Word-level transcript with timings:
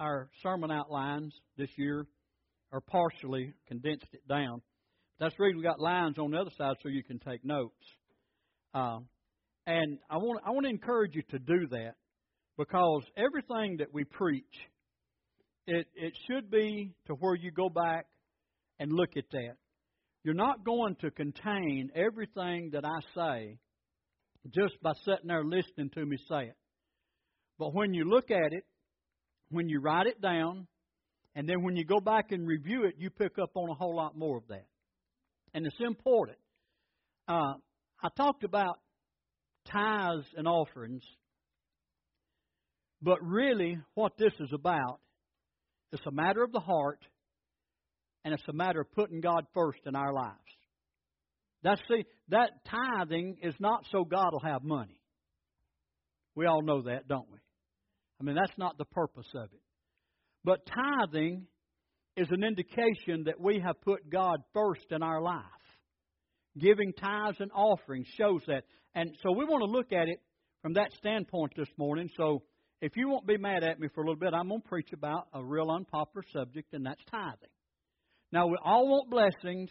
our 0.00 0.28
sermon 0.42 0.70
outlines 0.70 1.34
this 1.56 1.70
year 1.76 2.06
are 2.72 2.80
partially 2.80 3.54
condensed 3.66 4.08
it 4.12 4.26
down. 4.28 4.62
That's 5.18 5.34
the 5.36 5.44
reason 5.44 5.58
we 5.58 5.64
got 5.64 5.80
lines 5.80 6.18
on 6.18 6.30
the 6.30 6.38
other 6.38 6.50
side 6.56 6.76
so 6.82 6.88
you 6.88 7.02
can 7.02 7.18
take 7.18 7.44
notes. 7.44 7.74
Uh, 8.74 8.98
and 9.66 9.98
I 10.08 10.18
want 10.18 10.40
I 10.46 10.50
want 10.50 10.64
to 10.64 10.70
encourage 10.70 11.14
you 11.14 11.22
to 11.30 11.38
do 11.38 11.66
that 11.70 11.94
because 12.56 13.02
everything 13.16 13.78
that 13.78 13.92
we 13.92 14.04
preach, 14.04 14.44
it 15.66 15.86
it 15.94 16.12
should 16.26 16.50
be 16.50 16.94
to 17.06 17.14
where 17.14 17.34
you 17.34 17.50
go 17.50 17.68
back 17.68 18.06
and 18.78 18.92
look 18.92 19.16
at 19.16 19.28
that. 19.32 19.56
You're 20.24 20.34
not 20.34 20.64
going 20.64 20.96
to 21.00 21.10
contain 21.10 21.90
everything 21.94 22.70
that 22.72 22.84
I 22.84 23.00
say 23.14 23.58
just 24.54 24.80
by 24.82 24.92
sitting 25.04 25.28
there 25.28 25.44
listening 25.44 25.90
to 25.94 26.04
me 26.04 26.16
say 26.28 26.44
it. 26.44 26.56
But 27.58 27.74
when 27.74 27.92
you 27.92 28.04
look 28.04 28.30
at 28.30 28.52
it, 28.52 28.64
when 29.50 29.68
you 29.68 29.80
write 29.80 30.06
it 30.06 30.20
down, 30.20 30.66
and 31.34 31.48
then 31.48 31.62
when 31.62 31.76
you 31.76 31.84
go 31.84 32.00
back 32.00 32.32
and 32.32 32.46
review 32.46 32.84
it, 32.84 32.94
you 32.98 33.10
pick 33.10 33.38
up 33.38 33.50
on 33.54 33.70
a 33.70 33.74
whole 33.74 33.94
lot 33.94 34.16
more 34.16 34.36
of 34.36 34.46
that. 34.48 34.66
And 35.54 35.66
it's 35.66 35.76
important. 35.80 36.38
Uh, 37.26 37.54
I 38.02 38.08
talked 38.16 38.44
about 38.44 38.78
tithes 39.70 40.26
and 40.36 40.46
offerings, 40.46 41.02
but 43.02 43.18
really 43.22 43.78
what 43.94 44.12
this 44.18 44.32
is 44.40 44.50
about, 44.52 45.00
it's 45.92 46.06
a 46.06 46.10
matter 46.10 46.42
of 46.42 46.52
the 46.52 46.60
heart, 46.60 47.00
and 48.24 48.34
it's 48.34 48.48
a 48.48 48.52
matter 48.52 48.80
of 48.80 48.92
putting 48.92 49.20
God 49.20 49.46
first 49.54 49.80
in 49.86 49.94
our 49.96 50.12
lives. 50.12 50.34
That's 51.62 51.80
see, 51.88 52.04
that 52.28 52.50
tithing 52.70 53.38
is 53.42 53.54
not 53.58 53.84
so 53.90 54.04
God 54.04 54.32
will 54.32 54.40
have 54.40 54.62
money. 54.62 55.00
We 56.34 56.46
all 56.46 56.62
know 56.62 56.82
that, 56.82 57.08
don't 57.08 57.28
we? 57.32 57.38
I 58.20 58.24
mean, 58.24 58.34
that's 58.34 58.56
not 58.58 58.78
the 58.78 58.84
purpose 58.84 59.28
of 59.34 59.44
it. 59.52 59.60
But 60.44 60.66
tithing 60.66 61.46
is 62.16 62.28
an 62.30 62.42
indication 62.42 63.24
that 63.26 63.40
we 63.40 63.60
have 63.64 63.80
put 63.82 64.10
God 64.10 64.40
first 64.52 64.86
in 64.90 65.02
our 65.02 65.22
life. 65.22 65.44
Giving 66.58 66.92
tithes 66.92 67.36
and 67.40 67.52
offerings 67.52 68.06
shows 68.18 68.40
that. 68.48 68.64
And 68.94 69.14
so 69.22 69.30
we 69.32 69.44
want 69.44 69.62
to 69.62 69.70
look 69.70 69.92
at 69.92 70.08
it 70.08 70.20
from 70.62 70.74
that 70.74 70.92
standpoint 70.98 71.52
this 71.56 71.68
morning. 71.76 72.08
So 72.16 72.42
if 72.80 72.92
you 72.96 73.08
won't 73.08 73.26
be 73.26 73.36
mad 73.36 73.62
at 73.62 73.78
me 73.78 73.88
for 73.94 74.02
a 74.02 74.04
little 74.04 74.18
bit, 74.18 74.34
I'm 74.34 74.48
going 74.48 74.62
to 74.62 74.68
preach 74.68 74.92
about 74.92 75.28
a 75.32 75.44
real 75.44 75.70
unpopular 75.70 76.24
subject, 76.32 76.72
and 76.74 76.84
that's 76.86 77.02
tithing. 77.10 77.50
Now 78.32 78.46
we 78.46 78.56
all 78.64 78.88
want 78.88 79.10
blessings, 79.10 79.70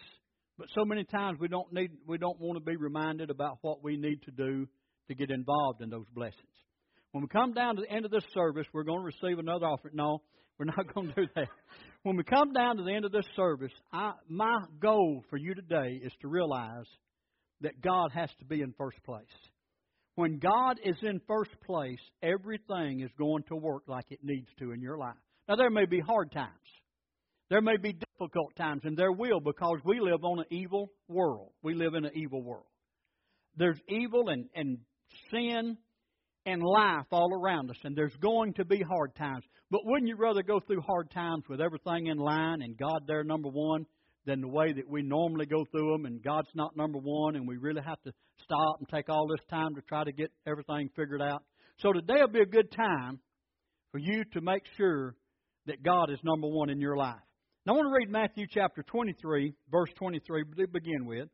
but 0.58 0.68
so 0.74 0.86
many 0.86 1.04
times 1.04 1.40
we 1.40 1.48
don't 1.48 1.72
need 1.72 1.92
we 2.08 2.18
don't 2.18 2.40
want 2.40 2.58
to 2.58 2.64
be 2.64 2.76
reminded 2.76 3.30
about 3.30 3.60
what 3.62 3.84
we 3.84 3.98
need 3.98 4.22
to 4.24 4.32
do 4.32 4.68
to 5.10 5.16
get 5.16 5.30
involved 5.30 5.82
in 5.82 5.90
those 5.90 6.08
blessings. 6.14 6.36
When 7.12 7.22
we 7.24 7.28
come 7.28 7.54
down 7.54 7.76
to 7.78 7.82
the 7.82 7.92
end 7.92 8.06
of 8.06 8.12
this 8.12 8.26
service, 8.34 8.66
we're 8.74 8.84
going 8.84 9.00
to 9.00 9.06
receive 9.06 9.40
another 9.40 9.66
offering. 9.66 9.96
No, 9.96 10.22
we're 10.60 10.66
not 10.66 10.94
going 10.94 11.08
to 11.10 11.16
do 11.16 11.28
that. 11.36 11.48
When 12.04 12.18
we 12.18 12.24
come 12.24 12.54
down 12.54 12.78
to 12.78 12.84
the 12.84 12.92
end 12.94 13.06
of 13.06 13.12
this 13.12 13.26
service, 13.36 13.72
I, 13.92 14.14
my 14.28 14.66
goal 14.80 15.24
for 15.30 15.38
you 15.38 15.56
today 15.56 16.00
is 16.04 16.12
to 16.22 16.28
realize 16.28 16.86
that 17.62 17.82
God 17.82 18.12
has 18.14 18.30
to 18.40 18.46
be 18.46 18.62
in 18.62 18.74
first 18.78 19.02
place. 19.04 19.26
When 20.16 20.40
God 20.40 20.80
is 20.84 20.96
in 21.04 21.22
first 21.28 21.52
place, 21.66 22.00
everything 22.24 23.02
is 23.02 23.12
going 23.18 23.44
to 23.50 23.56
work 23.56 23.84
like 23.88 24.06
it 24.10 24.20
needs 24.24 24.48
to 24.60 24.72
in 24.72 24.82
your 24.82 24.98
life. 24.98 25.16
Now, 25.48 25.56
there 25.56 25.70
may 25.70 25.86
be 25.86 26.00
hard 26.00 26.32
times. 26.32 26.52
There 27.50 27.62
may 27.62 27.78
be 27.78 27.94
difficult 27.94 28.56
times, 28.58 28.82
and 28.84 28.98
there 28.98 29.12
will 29.12 29.40
because 29.40 29.78
we 29.86 30.00
live 30.00 30.24
on 30.24 30.40
an 30.40 30.46
evil 30.50 30.92
world. 31.08 31.52
We 31.62 31.76
live 31.76 31.94
in 31.94 32.04
an 32.04 32.12
evil 32.16 32.42
world. 32.42 32.66
There's 33.56 33.80
evil 33.88 34.30
and, 34.30 34.50
and 34.54 34.80
sin 35.32 35.78
and 36.48 36.64
life 36.64 37.06
all 37.12 37.34
around 37.34 37.70
us, 37.70 37.76
and 37.84 37.94
there's 37.94 38.16
going 38.22 38.54
to 38.54 38.64
be 38.64 38.82
hard 38.82 39.14
times. 39.16 39.44
But 39.70 39.82
wouldn't 39.84 40.08
you 40.08 40.16
rather 40.16 40.42
go 40.42 40.62
through 40.62 40.80
hard 40.80 41.12
times 41.12 41.44
with 41.50 41.60
everything 41.60 42.08
in 42.08 42.18
line 42.18 42.62
and 42.62 42.78
God 42.78 43.04
there 43.06 43.26
number 43.26 43.50
one 43.50 43.86
than 44.26 44.40
the 44.40 44.48
way 44.48 44.72
that 44.72 44.90
we 44.90 45.02
normally 45.02 45.46
go 45.46 45.66
through 45.66 45.92
them 45.92 46.06
and 46.06 46.24
God's 46.24 46.48
not 46.56 46.78
number 46.78 47.00
one 47.00 47.36
and 47.36 47.46
we 47.46 47.58
really 47.58 47.82
have 47.86 48.02
to 48.04 48.14
stop 48.42 48.78
and 48.80 48.88
take 48.88 49.10
all 49.10 49.28
this 49.28 49.46
time 49.50 49.76
to 49.76 49.82
try 49.82 50.06
to 50.06 50.14
get 50.14 50.32
everything 50.48 50.90
figured 50.96 51.22
out? 51.22 51.44
So 51.80 51.92
today 51.92 52.22
will 52.22 52.30
be 52.30 52.40
a 52.40 52.46
good 52.46 52.72
time 52.72 53.20
for 53.92 53.98
you 53.98 54.24
to 54.32 54.40
make 54.40 54.64
sure 54.78 55.16
that 55.66 55.84
God 55.84 56.10
is 56.10 56.20
number 56.24 56.48
one 56.48 56.70
in 56.70 56.80
your 56.80 56.96
life. 56.96 57.20
Now 57.66 57.74
I 57.74 57.76
want 57.76 57.90
to 57.90 57.94
read 57.94 58.10
Matthew 58.10 58.46
chapter 58.50 58.84
23, 58.84 59.54
verse 59.70 59.90
23 59.98 60.44
to 60.60 60.68
begin 60.70 61.06
with. 61.06 61.28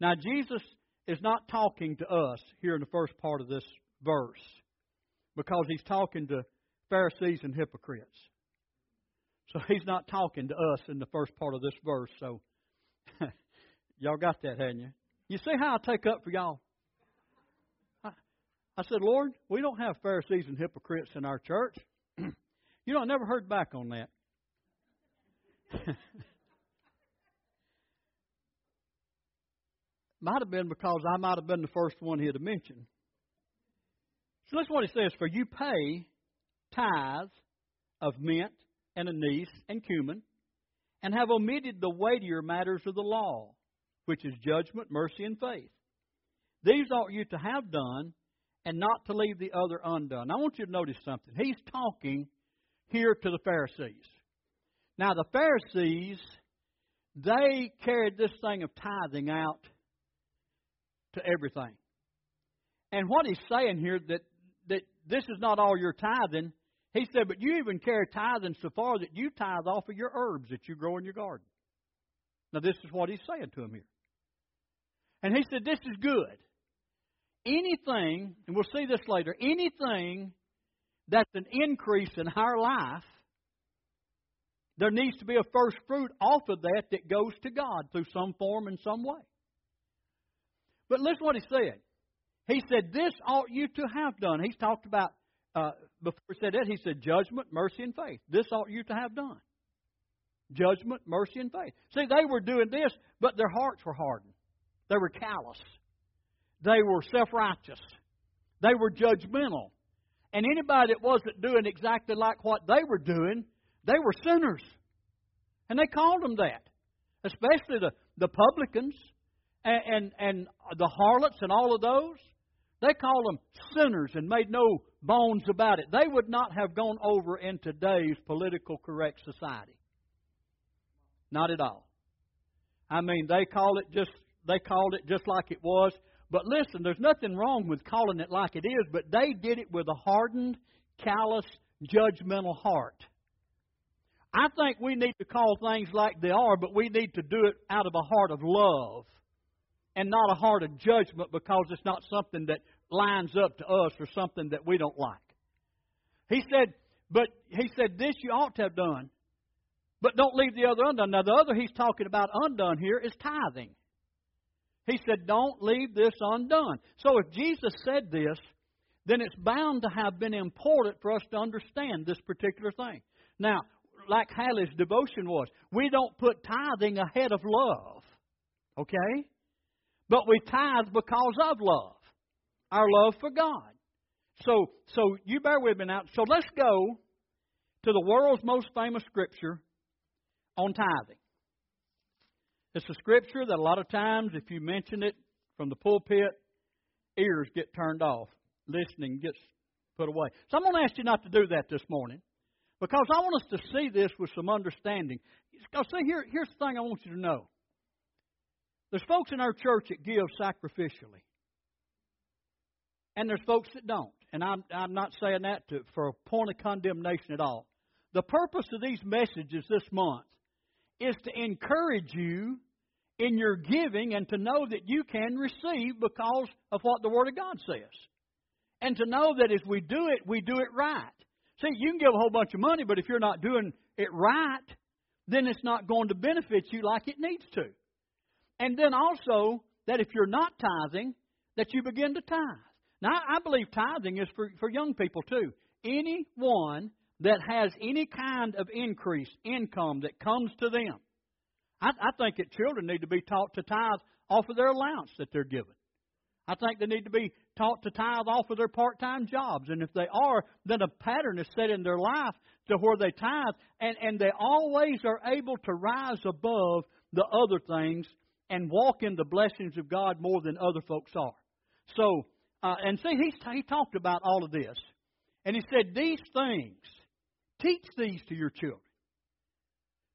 Now 0.00 0.16
Jesus 0.16 0.62
is 1.06 1.20
not 1.22 1.46
talking 1.46 1.94
to 1.98 2.08
us 2.08 2.40
here 2.60 2.74
in 2.74 2.80
the 2.80 2.88
first 2.90 3.16
part 3.18 3.40
of 3.40 3.46
this 3.46 3.62
verse 4.06 4.40
because 5.36 5.66
he's 5.68 5.82
talking 5.82 6.26
to 6.28 6.44
Pharisees 6.88 7.40
and 7.42 7.54
hypocrites. 7.54 8.16
So 9.52 9.60
he's 9.68 9.84
not 9.86 10.08
talking 10.08 10.48
to 10.48 10.54
us 10.54 10.80
in 10.88 10.98
the 10.98 11.06
first 11.06 11.36
part 11.36 11.54
of 11.54 11.60
this 11.60 11.74
verse. 11.84 12.10
So 12.18 12.40
y'all 13.98 14.16
got 14.16 14.40
that, 14.42 14.58
hadn't 14.58 14.80
you? 14.80 14.88
You 15.28 15.38
see 15.38 15.52
how 15.58 15.74
I 15.74 15.78
take 15.84 16.06
up 16.06 16.24
for 16.24 16.30
y'all? 16.30 16.60
I, 18.02 18.10
I 18.78 18.82
said, 18.84 19.02
Lord, 19.02 19.32
we 19.48 19.60
don't 19.60 19.78
have 19.78 19.96
Pharisees 20.02 20.46
and 20.48 20.56
hypocrites 20.56 21.10
in 21.14 21.24
our 21.24 21.38
church. 21.38 21.76
you 22.18 22.94
know, 22.94 23.00
I 23.00 23.04
never 23.04 23.26
heard 23.26 23.48
back 23.48 23.74
on 23.74 23.90
that. 23.90 24.08
might 30.20 30.40
have 30.40 30.50
been 30.50 30.68
because 30.68 31.02
I 31.08 31.16
might 31.18 31.36
have 31.38 31.46
been 31.46 31.62
the 31.62 31.68
first 31.68 31.96
one 32.00 32.18
he 32.18 32.26
had 32.26 32.40
mentioned. 32.40 32.86
So 34.50 34.58
listen 34.58 34.74
what 34.74 34.84
he 34.84 34.90
says. 35.00 35.12
For 35.18 35.26
you 35.26 35.44
pay 35.46 36.06
tithes 36.74 37.30
of 38.00 38.14
mint 38.18 38.52
and 38.94 39.08
anise 39.08 39.48
and 39.68 39.84
cumin, 39.84 40.22
and 41.02 41.14
have 41.14 41.30
omitted 41.30 41.80
the 41.80 41.90
weightier 41.90 42.42
matters 42.42 42.82
of 42.86 42.94
the 42.94 43.02
law, 43.02 43.52
which 44.06 44.24
is 44.24 44.34
judgment, 44.44 44.90
mercy, 44.90 45.24
and 45.24 45.38
faith. 45.38 45.70
These 46.64 46.90
ought 46.90 47.12
you 47.12 47.24
to 47.26 47.38
have 47.38 47.70
done, 47.70 48.12
and 48.64 48.78
not 48.78 49.04
to 49.06 49.12
leave 49.12 49.38
the 49.38 49.52
other 49.52 49.80
undone. 49.84 50.30
I 50.30 50.36
want 50.36 50.58
you 50.58 50.66
to 50.66 50.72
notice 50.72 50.96
something. 51.04 51.34
He's 51.36 51.56
talking 51.70 52.26
here 52.88 53.14
to 53.14 53.30
the 53.30 53.38
Pharisees. 53.44 54.02
Now, 54.98 55.14
the 55.14 55.24
Pharisees, 55.32 56.18
they 57.14 57.72
carried 57.84 58.16
this 58.16 58.32
thing 58.40 58.62
of 58.62 58.70
tithing 58.74 59.30
out 59.30 59.60
to 61.14 61.22
everything. 61.24 61.76
And 62.92 63.08
what 63.08 63.26
he's 63.26 63.38
saying 63.50 63.78
here 63.78 64.00
that 64.08 64.22
this 65.06 65.24
is 65.24 65.38
not 65.38 65.58
all 65.58 65.76
your 65.76 65.92
tithing. 65.92 66.52
He 66.92 67.06
said, 67.12 67.28
but 67.28 67.40
you 67.40 67.58
even 67.58 67.78
carry 67.78 68.06
tithing 68.06 68.56
so 68.62 68.70
far 68.74 68.98
that 68.98 69.14
you 69.14 69.30
tithe 69.30 69.66
off 69.66 69.88
of 69.88 69.96
your 69.96 70.10
herbs 70.14 70.48
that 70.50 70.66
you 70.66 70.74
grow 70.74 70.96
in 70.98 71.04
your 71.04 71.12
garden. 71.12 71.46
Now, 72.52 72.60
this 72.60 72.76
is 72.84 72.92
what 72.92 73.08
he's 73.08 73.20
saying 73.28 73.50
to 73.54 73.62
him 73.62 73.72
here. 73.72 73.84
And 75.22 75.36
he 75.36 75.44
said, 75.50 75.64
This 75.64 75.80
is 75.80 75.96
good. 76.00 76.36
Anything, 77.44 78.34
and 78.46 78.56
we'll 78.56 78.64
see 78.74 78.86
this 78.86 79.00
later, 79.08 79.34
anything 79.40 80.32
that's 81.08 81.30
an 81.34 81.46
increase 81.50 82.10
in 82.16 82.28
our 82.28 82.58
life, 82.58 83.04
there 84.78 84.90
needs 84.90 85.16
to 85.18 85.24
be 85.24 85.36
a 85.36 85.50
first 85.52 85.76
fruit 85.86 86.10
off 86.20 86.42
of 86.48 86.62
that 86.62 86.84
that 86.90 87.08
goes 87.08 87.32
to 87.42 87.50
God 87.50 87.88
through 87.92 88.04
some 88.12 88.34
form 88.38 88.66
and 88.68 88.78
some 88.82 89.04
way. 89.04 89.20
But 90.88 91.00
listen 91.00 91.24
what 91.24 91.36
he 91.36 91.42
said. 91.48 91.78
He 92.48 92.62
said, 92.68 92.92
This 92.92 93.12
ought 93.26 93.50
you 93.50 93.68
to 93.68 93.82
have 93.94 94.16
done. 94.18 94.40
He's 94.42 94.56
talked 94.56 94.86
about, 94.86 95.12
uh, 95.54 95.72
before 96.02 96.20
he 96.32 96.38
said 96.40 96.54
that, 96.54 96.66
he 96.66 96.78
said, 96.84 97.00
Judgment, 97.00 97.48
mercy, 97.50 97.82
and 97.82 97.94
faith. 97.94 98.20
This 98.28 98.46
ought 98.52 98.70
you 98.70 98.82
to 98.84 98.94
have 98.94 99.14
done. 99.14 99.40
Judgment, 100.52 101.02
mercy, 101.06 101.40
and 101.40 101.50
faith. 101.50 101.72
See, 101.94 102.06
they 102.06 102.24
were 102.28 102.40
doing 102.40 102.70
this, 102.70 102.92
but 103.20 103.36
their 103.36 103.48
hearts 103.48 103.84
were 103.84 103.94
hardened. 103.94 104.32
They 104.88 104.96
were 104.96 105.08
callous. 105.08 105.58
They 106.62 106.82
were 106.84 107.02
self 107.02 107.32
righteous. 107.32 107.80
They 108.62 108.74
were 108.78 108.90
judgmental. 108.90 109.70
And 110.32 110.44
anybody 110.44 110.92
that 110.92 111.02
wasn't 111.02 111.40
doing 111.40 111.66
exactly 111.66 112.14
like 112.14 112.44
what 112.44 112.66
they 112.66 112.84
were 112.86 112.98
doing, 112.98 113.44
they 113.84 113.98
were 114.02 114.12
sinners. 114.22 114.62
And 115.68 115.78
they 115.78 115.86
called 115.86 116.22
them 116.22 116.36
that. 116.36 116.62
Especially 117.24 117.80
the, 117.80 117.90
the 118.18 118.28
publicans 118.28 118.94
and, 119.64 119.82
and, 119.86 120.12
and 120.18 120.46
the 120.78 120.86
harlots 120.86 121.38
and 121.40 121.50
all 121.50 121.74
of 121.74 121.80
those. 121.80 122.16
They 122.80 122.92
called 122.94 123.26
them 123.26 123.38
sinners 123.74 124.10
and 124.14 124.28
made 124.28 124.50
no 124.50 124.82
bones 125.02 125.44
about 125.48 125.78
it. 125.78 125.86
They 125.90 126.06
would 126.06 126.28
not 126.28 126.54
have 126.54 126.74
gone 126.74 126.98
over 127.02 127.38
in 127.38 127.58
today's 127.58 128.16
political 128.26 128.78
correct 128.78 129.20
society. 129.24 129.72
Not 131.30 131.50
at 131.50 131.60
all. 131.60 131.88
I 132.90 133.00
mean, 133.00 133.26
they 133.28 133.46
call 133.46 133.78
it 133.78 133.86
just 133.92 134.10
they 134.46 134.58
called 134.58 134.94
it 134.94 135.06
just 135.08 135.26
like 135.26 135.50
it 135.50 135.58
was. 135.62 135.92
But 136.30 136.44
listen, 136.44 136.82
there's 136.82 136.98
nothing 136.98 137.36
wrong 137.36 137.66
with 137.66 137.84
calling 137.84 138.20
it 138.20 138.30
like 138.30 138.54
it 138.54 138.66
is, 138.66 138.86
but 138.92 139.04
they 139.10 139.32
did 139.32 139.58
it 139.58 139.70
with 139.70 139.86
a 139.88 139.94
hardened, 139.94 140.56
callous, 141.02 141.44
judgmental 141.92 142.56
heart. 142.56 142.96
I 144.34 144.48
think 144.56 144.78
we 144.80 144.96
need 144.96 145.14
to 145.18 145.24
call 145.24 145.56
things 145.62 145.88
like 145.92 146.20
they 146.20 146.30
are, 146.30 146.56
but 146.56 146.74
we 146.74 146.88
need 146.88 147.14
to 147.14 147.22
do 147.22 147.46
it 147.46 147.54
out 147.70 147.86
of 147.86 147.94
a 147.94 148.02
heart 148.02 148.30
of 148.30 148.40
love 148.42 149.04
and 149.96 150.10
not 150.10 150.30
a 150.30 150.34
heart 150.34 150.62
of 150.62 150.78
judgment 150.78 151.32
because 151.32 151.64
it's 151.70 151.84
not 151.84 152.02
something 152.10 152.46
that 152.46 152.60
lines 152.90 153.32
up 153.42 153.56
to 153.58 153.66
us 153.66 153.92
or 153.98 154.06
something 154.14 154.50
that 154.50 154.64
we 154.66 154.78
don't 154.78 154.98
like. 154.98 155.16
He 156.28 156.42
said, 156.42 156.74
but 157.10 157.28
he 157.48 157.70
said, 157.74 157.98
This 157.98 158.14
you 158.22 158.30
ought 158.30 158.54
to 158.56 158.62
have 158.62 158.76
done. 158.76 159.10
But 160.02 160.16
don't 160.16 160.34
leave 160.34 160.54
the 160.54 160.66
other 160.66 160.82
undone. 160.86 161.10
Now, 161.10 161.22
the 161.22 161.32
other 161.32 161.54
he's 161.54 161.72
talking 161.72 162.06
about 162.06 162.28
undone 162.32 162.78
here 162.78 162.98
is 162.98 163.12
tithing. 163.22 163.70
He 164.86 165.00
said, 165.06 165.26
Don't 165.26 165.62
leave 165.62 165.94
this 165.94 166.14
undone. 166.20 166.78
So 166.98 167.18
if 167.18 167.30
Jesus 167.32 167.72
said 167.84 168.10
this, 168.10 168.38
then 169.06 169.20
it's 169.20 169.34
bound 169.36 169.82
to 169.82 169.88
have 169.88 170.18
been 170.18 170.34
important 170.34 170.96
for 171.00 171.12
us 171.12 171.22
to 171.30 171.38
understand 171.38 172.04
this 172.04 172.20
particular 172.26 172.72
thing. 172.72 173.00
Now, 173.38 173.62
like 174.08 174.28
Hallie's 174.30 174.74
devotion 174.76 175.28
was, 175.28 175.48
we 175.72 175.88
don't 175.90 176.16
put 176.18 176.44
tithing 176.44 176.98
ahead 176.98 177.32
of 177.32 177.40
love. 177.44 178.02
Okay? 178.78 179.24
But 180.08 180.28
we 180.28 180.38
tithe 180.40 180.92
because 180.92 181.34
of 181.42 181.58
love. 181.60 181.96
Our 182.70 182.86
love 182.88 183.14
for 183.20 183.30
God. 183.30 183.70
So 184.44 184.70
so 184.94 185.16
you 185.24 185.40
bear 185.40 185.60
with 185.60 185.78
me 185.78 185.86
now. 185.86 186.02
So 186.14 186.24
let's 186.28 186.46
go 186.56 186.98
to 187.84 187.92
the 187.92 188.02
world's 188.04 188.42
most 188.44 188.68
famous 188.74 189.02
scripture 189.06 189.60
on 190.56 190.72
tithing. 190.72 191.16
It's 192.74 192.88
a 192.90 192.94
scripture 192.94 193.46
that 193.46 193.54
a 193.54 193.62
lot 193.62 193.78
of 193.78 193.88
times, 193.88 194.32
if 194.34 194.50
you 194.50 194.60
mention 194.60 195.02
it 195.02 195.14
from 195.56 195.70
the 195.70 195.76
pulpit, 195.76 196.32
ears 197.16 197.48
get 197.54 197.72
turned 197.74 198.02
off, 198.02 198.28
listening 198.68 199.18
gets 199.22 199.38
put 199.96 200.08
away. 200.08 200.28
So 200.50 200.58
I'm 200.58 200.62
going 200.62 200.74
to 200.74 200.82
ask 200.82 200.98
you 200.98 201.04
not 201.04 201.22
to 201.22 201.30
do 201.30 201.46
that 201.48 201.70
this 201.70 201.80
morning 201.88 202.20
because 202.80 203.06
I 203.10 203.20
want 203.20 203.42
us 203.42 203.48
to 203.50 203.66
see 203.72 203.88
this 203.88 204.10
with 204.18 204.30
some 204.34 204.50
understanding. 204.50 205.18
Because 205.70 205.86
see, 205.90 206.04
here, 206.04 206.24
here's 206.30 206.48
the 206.48 206.66
thing 206.66 206.76
I 206.76 206.82
want 206.82 207.00
you 207.04 207.12
to 207.12 207.20
know. 207.20 207.48
There's 208.96 209.08
folks 209.08 209.30
in 209.30 209.42
our 209.42 209.52
church 209.52 209.88
that 209.90 210.02
give 210.02 210.24
sacrificially, 210.40 211.20
and 213.14 213.28
there's 213.28 213.42
folks 213.46 213.68
that 213.74 213.86
don't. 213.86 214.08
And 214.32 214.42
I'm, 214.42 214.64
I'm 214.72 214.94
not 214.94 215.14
saying 215.20 215.42
that 215.42 215.68
to, 215.68 215.80
for 215.94 216.08
a 216.08 216.12
point 216.30 216.48
of 216.48 216.56
condemnation 216.62 217.34
at 217.34 217.40
all. 217.40 217.66
The 218.14 218.22
purpose 218.22 218.64
of 218.72 218.80
these 218.80 219.00
messages 219.04 219.66
this 219.68 219.82
month 219.92 220.24
is 220.98 221.14
to 221.24 221.38
encourage 221.38 222.14
you 222.14 222.56
in 223.18 223.36
your 223.36 223.56
giving 223.56 224.14
and 224.14 224.26
to 224.30 224.38
know 224.38 224.66
that 224.70 224.88
you 224.88 225.04
can 225.04 225.36
receive 225.36 226.00
because 226.00 226.48
of 226.72 226.80
what 226.80 227.02
the 227.02 227.10
Word 227.10 227.28
of 227.28 227.36
God 227.36 227.58
says. 227.66 227.92
And 228.80 228.96
to 228.96 229.04
know 229.04 229.34
that 229.36 229.52
as 229.52 229.60
we 229.66 229.82
do 229.82 230.08
it, 230.08 230.26
we 230.26 230.40
do 230.40 230.56
it 230.60 230.68
right. 230.74 231.04
See, 231.60 231.68
you 231.76 231.90
can 231.90 231.98
give 231.98 232.14
a 232.14 232.18
whole 232.18 232.30
bunch 232.30 232.54
of 232.54 232.60
money, 232.60 232.84
but 232.84 232.98
if 232.98 233.10
you're 233.10 233.18
not 233.18 233.42
doing 233.42 233.74
it 233.98 234.08
right, 234.10 234.64
then 235.28 235.46
it's 235.46 235.62
not 235.62 235.86
going 235.86 236.08
to 236.08 236.14
benefit 236.14 236.72
you 236.72 236.80
like 236.80 237.06
it 237.08 237.16
needs 237.18 237.44
to. 237.56 237.64
And 238.58 238.78
then 238.78 238.94
also, 238.94 239.62
that 239.86 240.00
if 240.00 240.08
you're 240.14 240.26
not 240.26 240.52
tithing, 240.58 241.14
that 241.56 241.72
you 241.72 241.82
begin 241.82 242.14
to 242.14 242.20
tithe. 242.20 242.40
Now, 243.00 243.20
I 243.28 243.38
believe 243.40 243.66
tithing 243.70 244.18
is 244.18 244.28
for, 244.34 244.50
for 244.58 244.70
young 244.70 244.94
people 244.94 245.22
too. 245.22 245.52
Anyone 245.84 246.90
that 247.20 247.40
has 247.48 247.72
any 247.80 248.06
kind 248.06 248.54
of 248.56 248.68
increase, 248.72 249.28
income 249.44 250.00
that 250.00 250.18
comes 250.18 250.50
to 250.60 250.68
them. 250.68 250.98
I, 251.80 251.88
I 251.88 252.10
think 252.18 252.36
that 252.36 252.50
children 252.52 252.86
need 252.86 253.02
to 253.02 253.06
be 253.06 253.20
taught 253.20 253.54
to 253.54 253.62
tithe 253.62 254.00
off 254.28 254.48
of 254.48 254.56
their 254.56 254.68
allowance 254.68 255.10
that 255.18 255.28
they're 255.32 255.44
given. 255.44 255.74
I 256.48 256.54
think 256.54 256.78
they 256.78 256.86
need 256.86 257.04
to 257.04 257.10
be 257.10 257.32
taught 257.56 257.82
to 257.82 257.90
tithe 257.90 258.26
off 258.28 258.50
of 258.50 258.56
their 258.56 258.68
part 258.68 258.98
time 258.98 259.26
jobs. 259.26 259.68
And 259.68 259.82
if 259.82 259.92
they 259.92 260.06
are, 260.12 260.44
then 260.64 260.82
a 260.82 260.88
pattern 260.88 261.38
is 261.38 261.46
set 261.56 261.70
in 261.70 261.82
their 261.82 261.98
life 261.98 262.34
to 262.68 262.76
where 262.76 262.96
they 262.96 263.10
tithe, 263.10 263.54
and, 263.80 263.96
and 264.00 264.18
they 264.18 264.30
always 264.38 264.98
are 265.04 265.20
able 265.32 265.56
to 265.56 265.72
rise 265.72 266.20
above 266.24 266.84
the 267.12 267.24
other 267.24 267.60
things 267.60 268.06
and 268.50 268.70
walk 268.70 269.02
in 269.02 269.16
the 269.16 269.24
blessings 269.24 269.76
of 269.78 269.88
God 269.88 270.20
more 270.20 270.40
than 270.40 270.56
other 270.58 270.80
folks 270.86 271.12
are. 271.16 271.34
So, 271.96 272.26
uh, 272.62 272.76
and 272.82 272.98
see, 273.00 273.16
he, 273.16 273.32
he 273.52 273.62
talked 273.62 273.94
about 273.94 274.20
all 274.24 274.44
of 274.44 274.50
this. 274.50 274.76
And 275.44 275.54
he 275.54 275.62
said, 275.70 275.94
These 275.94 276.20
things 276.34 276.76
Teach 277.60 277.84
these 277.96 278.20
to 278.28 278.34
your 278.34 278.50
children. 278.50 278.80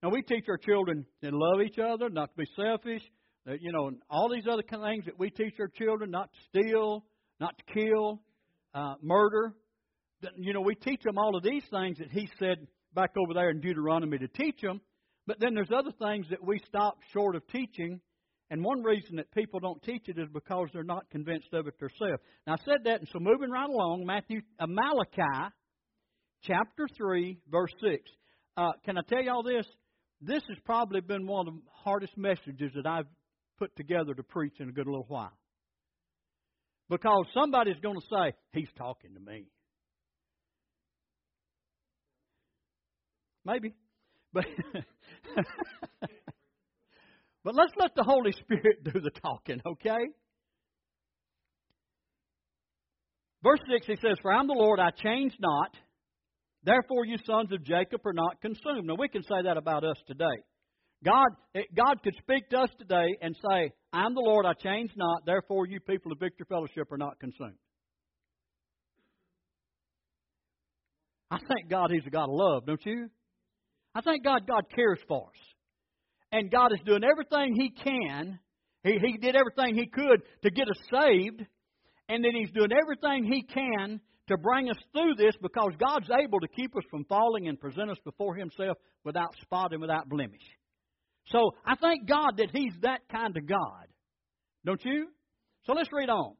Now, 0.03 0.09
we 0.09 0.21
teach 0.21 0.45
our 0.47 0.57
children 0.57 1.05
to 1.23 1.29
love 1.31 1.61
each 1.61 1.77
other, 1.79 2.09
not 2.09 2.31
to 2.31 2.37
be 2.37 2.47
selfish, 2.55 3.01
that, 3.45 3.61
you 3.61 3.71
know, 3.71 3.91
all 4.09 4.29
these 4.29 4.45
other 4.51 4.63
kind 4.63 4.83
of 4.83 4.89
things 4.89 5.05
that 5.05 5.17
we 5.17 5.29
teach 5.29 5.53
our 5.59 5.67
children 5.67 6.11
not 6.11 6.29
to 6.31 6.39
steal, 6.49 7.03
not 7.39 7.55
to 7.57 7.73
kill, 7.73 8.21
uh, 8.73 8.95
murder. 9.01 9.53
You 10.37 10.53
know, 10.53 10.61
we 10.61 10.75
teach 10.75 11.01
them 11.03 11.17
all 11.17 11.35
of 11.35 11.43
these 11.43 11.63
things 11.71 11.97
that 11.97 12.11
he 12.11 12.29
said 12.39 12.67
back 12.93 13.11
over 13.17 13.33
there 13.33 13.49
in 13.49 13.59
Deuteronomy 13.59 14.19
to 14.19 14.27
teach 14.27 14.61
them. 14.61 14.81
But 15.27 15.39
then 15.39 15.53
there's 15.53 15.71
other 15.75 15.91
things 15.91 16.27
that 16.29 16.43
we 16.43 16.59
stop 16.67 16.97
short 17.13 17.35
of 17.35 17.47
teaching. 17.47 18.01
And 18.51 18.65
one 18.65 18.83
reason 18.83 19.15
that 19.15 19.31
people 19.31 19.61
don't 19.61 19.81
teach 19.81 20.09
it 20.09 20.19
is 20.19 20.27
because 20.33 20.67
they're 20.73 20.83
not 20.83 21.09
convinced 21.09 21.53
of 21.53 21.67
it 21.67 21.79
themselves. 21.79 22.21
Now, 22.45 22.55
I 22.55 22.57
said 22.65 22.83
that, 22.83 22.99
and 22.99 23.07
so 23.13 23.19
moving 23.19 23.49
right 23.49 23.69
along, 23.69 24.05
Matthew, 24.05 24.41
uh, 24.59 24.65
Malachi 24.67 25.53
chapter 26.43 26.85
3, 26.97 27.39
verse 27.49 27.71
6. 27.81 28.03
Uh, 28.57 28.73
can 28.83 28.97
I 28.97 29.01
tell 29.07 29.23
you 29.23 29.31
all 29.31 29.41
this? 29.41 29.65
This 30.19 30.43
has 30.49 30.57
probably 30.65 30.99
been 30.99 31.27
one 31.27 31.47
of 31.47 31.53
the 31.53 31.61
hardest 31.71 32.17
messages 32.17 32.73
that 32.75 32.85
I've 32.85 33.07
put 33.57 33.73
together 33.77 34.13
to 34.13 34.23
preach 34.23 34.55
in 34.59 34.67
a 34.67 34.73
good 34.73 34.85
little 34.85 35.05
while. 35.07 35.31
Because 36.89 37.27
somebody's 37.33 37.79
going 37.81 37.95
to 37.95 38.05
say, 38.13 38.33
He's 38.51 38.67
talking 38.77 39.13
to 39.13 39.19
me. 39.21 39.45
Maybe. 43.45 43.75
But, 44.33 44.45
but 47.43 47.55
let's 47.55 47.73
let 47.77 47.95
the 47.95 48.03
Holy 48.03 48.31
Spirit 48.31 48.83
do 48.83 48.99
the 48.99 49.11
talking, 49.21 49.61
okay? 49.65 49.99
Verse 53.43 53.59
6, 53.71 53.87
he 53.87 53.95
says, 53.95 54.17
For 54.21 54.31
I'm 54.31 54.47
the 54.47 54.53
Lord, 54.53 54.79
I 54.79 54.91
change 54.91 55.33
not. 55.39 55.75
Therefore, 56.63 57.05
you 57.05 57.17
sons 57.25 57.51
of 57.51 57.63
Jacob 57.63 58.01
are 58.05 58.13
not 58.13 58.39
consumed. 58.41 58.85
Now, 58.85 58.95
we 58.99 59.09
can 59.09 59.23
say 59.23 59.41
that 59.45 59.57
about 59.57 59.83
us 59.83 59.97
today. 60.07 60.25
God, 61.03 61.29
eh, 61.55 61.61
God 61.75 62.03
could 62.03 62.13
speak 62.19 62.47
to 62.49 62.59
us 62.59 62.69
today 62.77 63.07
and 63.21 63.35
say, 63.35 63.71
I'm 63.91 64.13
the 64.13 64.21
Lord, 64.21 64.45
I 64.45 64.53
change 64.53 64.91
not. 64.95 65.25
Therefore, 65.25 65.65
you 65.65 65.79
people 65.79 66.11
of 66.11 66.19
Victory 66.19 66.45
Fellowship 66.47 66.91
are 66.91 66.97
not 66.97 67.19
consumed. 67.19 67.57
I 71.31 71.37
thank 71.37 71.69
God 71.69 71.89
He's 71.91 72.05
a 72.05 72.11
God 72.11 72.25
of 72.25 72.33
love, 72.33 72.65
don't 72.67 72.85
you? 72.85 73.09
I 73.95 74.01
thank 74.01 74.23
God 74.23 74.45
God 74.47 74.65
cares 74.75 74.99
for 75.07 75.29
us. 75.29 75.41
And 76.31 76.51
God 76.51 76.71
is 76.73 76.79
doing 76.85 77.03
everything 77.03 77.55
He 77.55 77.69
can. 77.69 78.39
He, 78.83 78.97
he 79.03 79.17
did 79.17 79.35
everything 79.35 79.75
He 79.75 79.87
could 79.87 80.21
to 80.43 80.49
get 80.49 80.69
us 80.69 80.79
saved. 80.91 81.45
And 82.09 82.23
then 82.23 82.31
He's 82.35 82.51
doing 82.51 82.71
everything 82.71 83.25
He 83.25 83.43
can 83.43 83.99
to 84.27 84.37
bring 84.37 84.69
us 84.69 84.77
through 84.93 85.15
this 85.15 85.35
because 85.41 85.71
God's 85.79 86.09
able 86.09 86.39
to 86.39 86.47
keep 86.47 86.75
us 86.75 86.83
from 86.89 87.05
falling 87.05 87.47
and 87.47 87.59
present 87.59 87.89
us 87.89 87.97
before 88.05 88.35
Himself 88.35 88.77
without 89.03 89.35
spot 89.41 89.73
and 89.73 89.81
without 89.81 90.07
blemish. 90.07 90.41
So 91.27 91.51
I 91.65 91.75
thank 91.75 92.07
God 92.07 92.37
that 92.37 92.49
He's 92.53 92.73
that 92.81 93.01
kind 93.11 93.35
of 93.35 93.47
God. 93.47 93.87
Don't 94.65 94.83
you? 94.85 95.07
So 95.65 95.73
let's 95.73 95.89
read 95.91 96.09
on. 96.09 96.35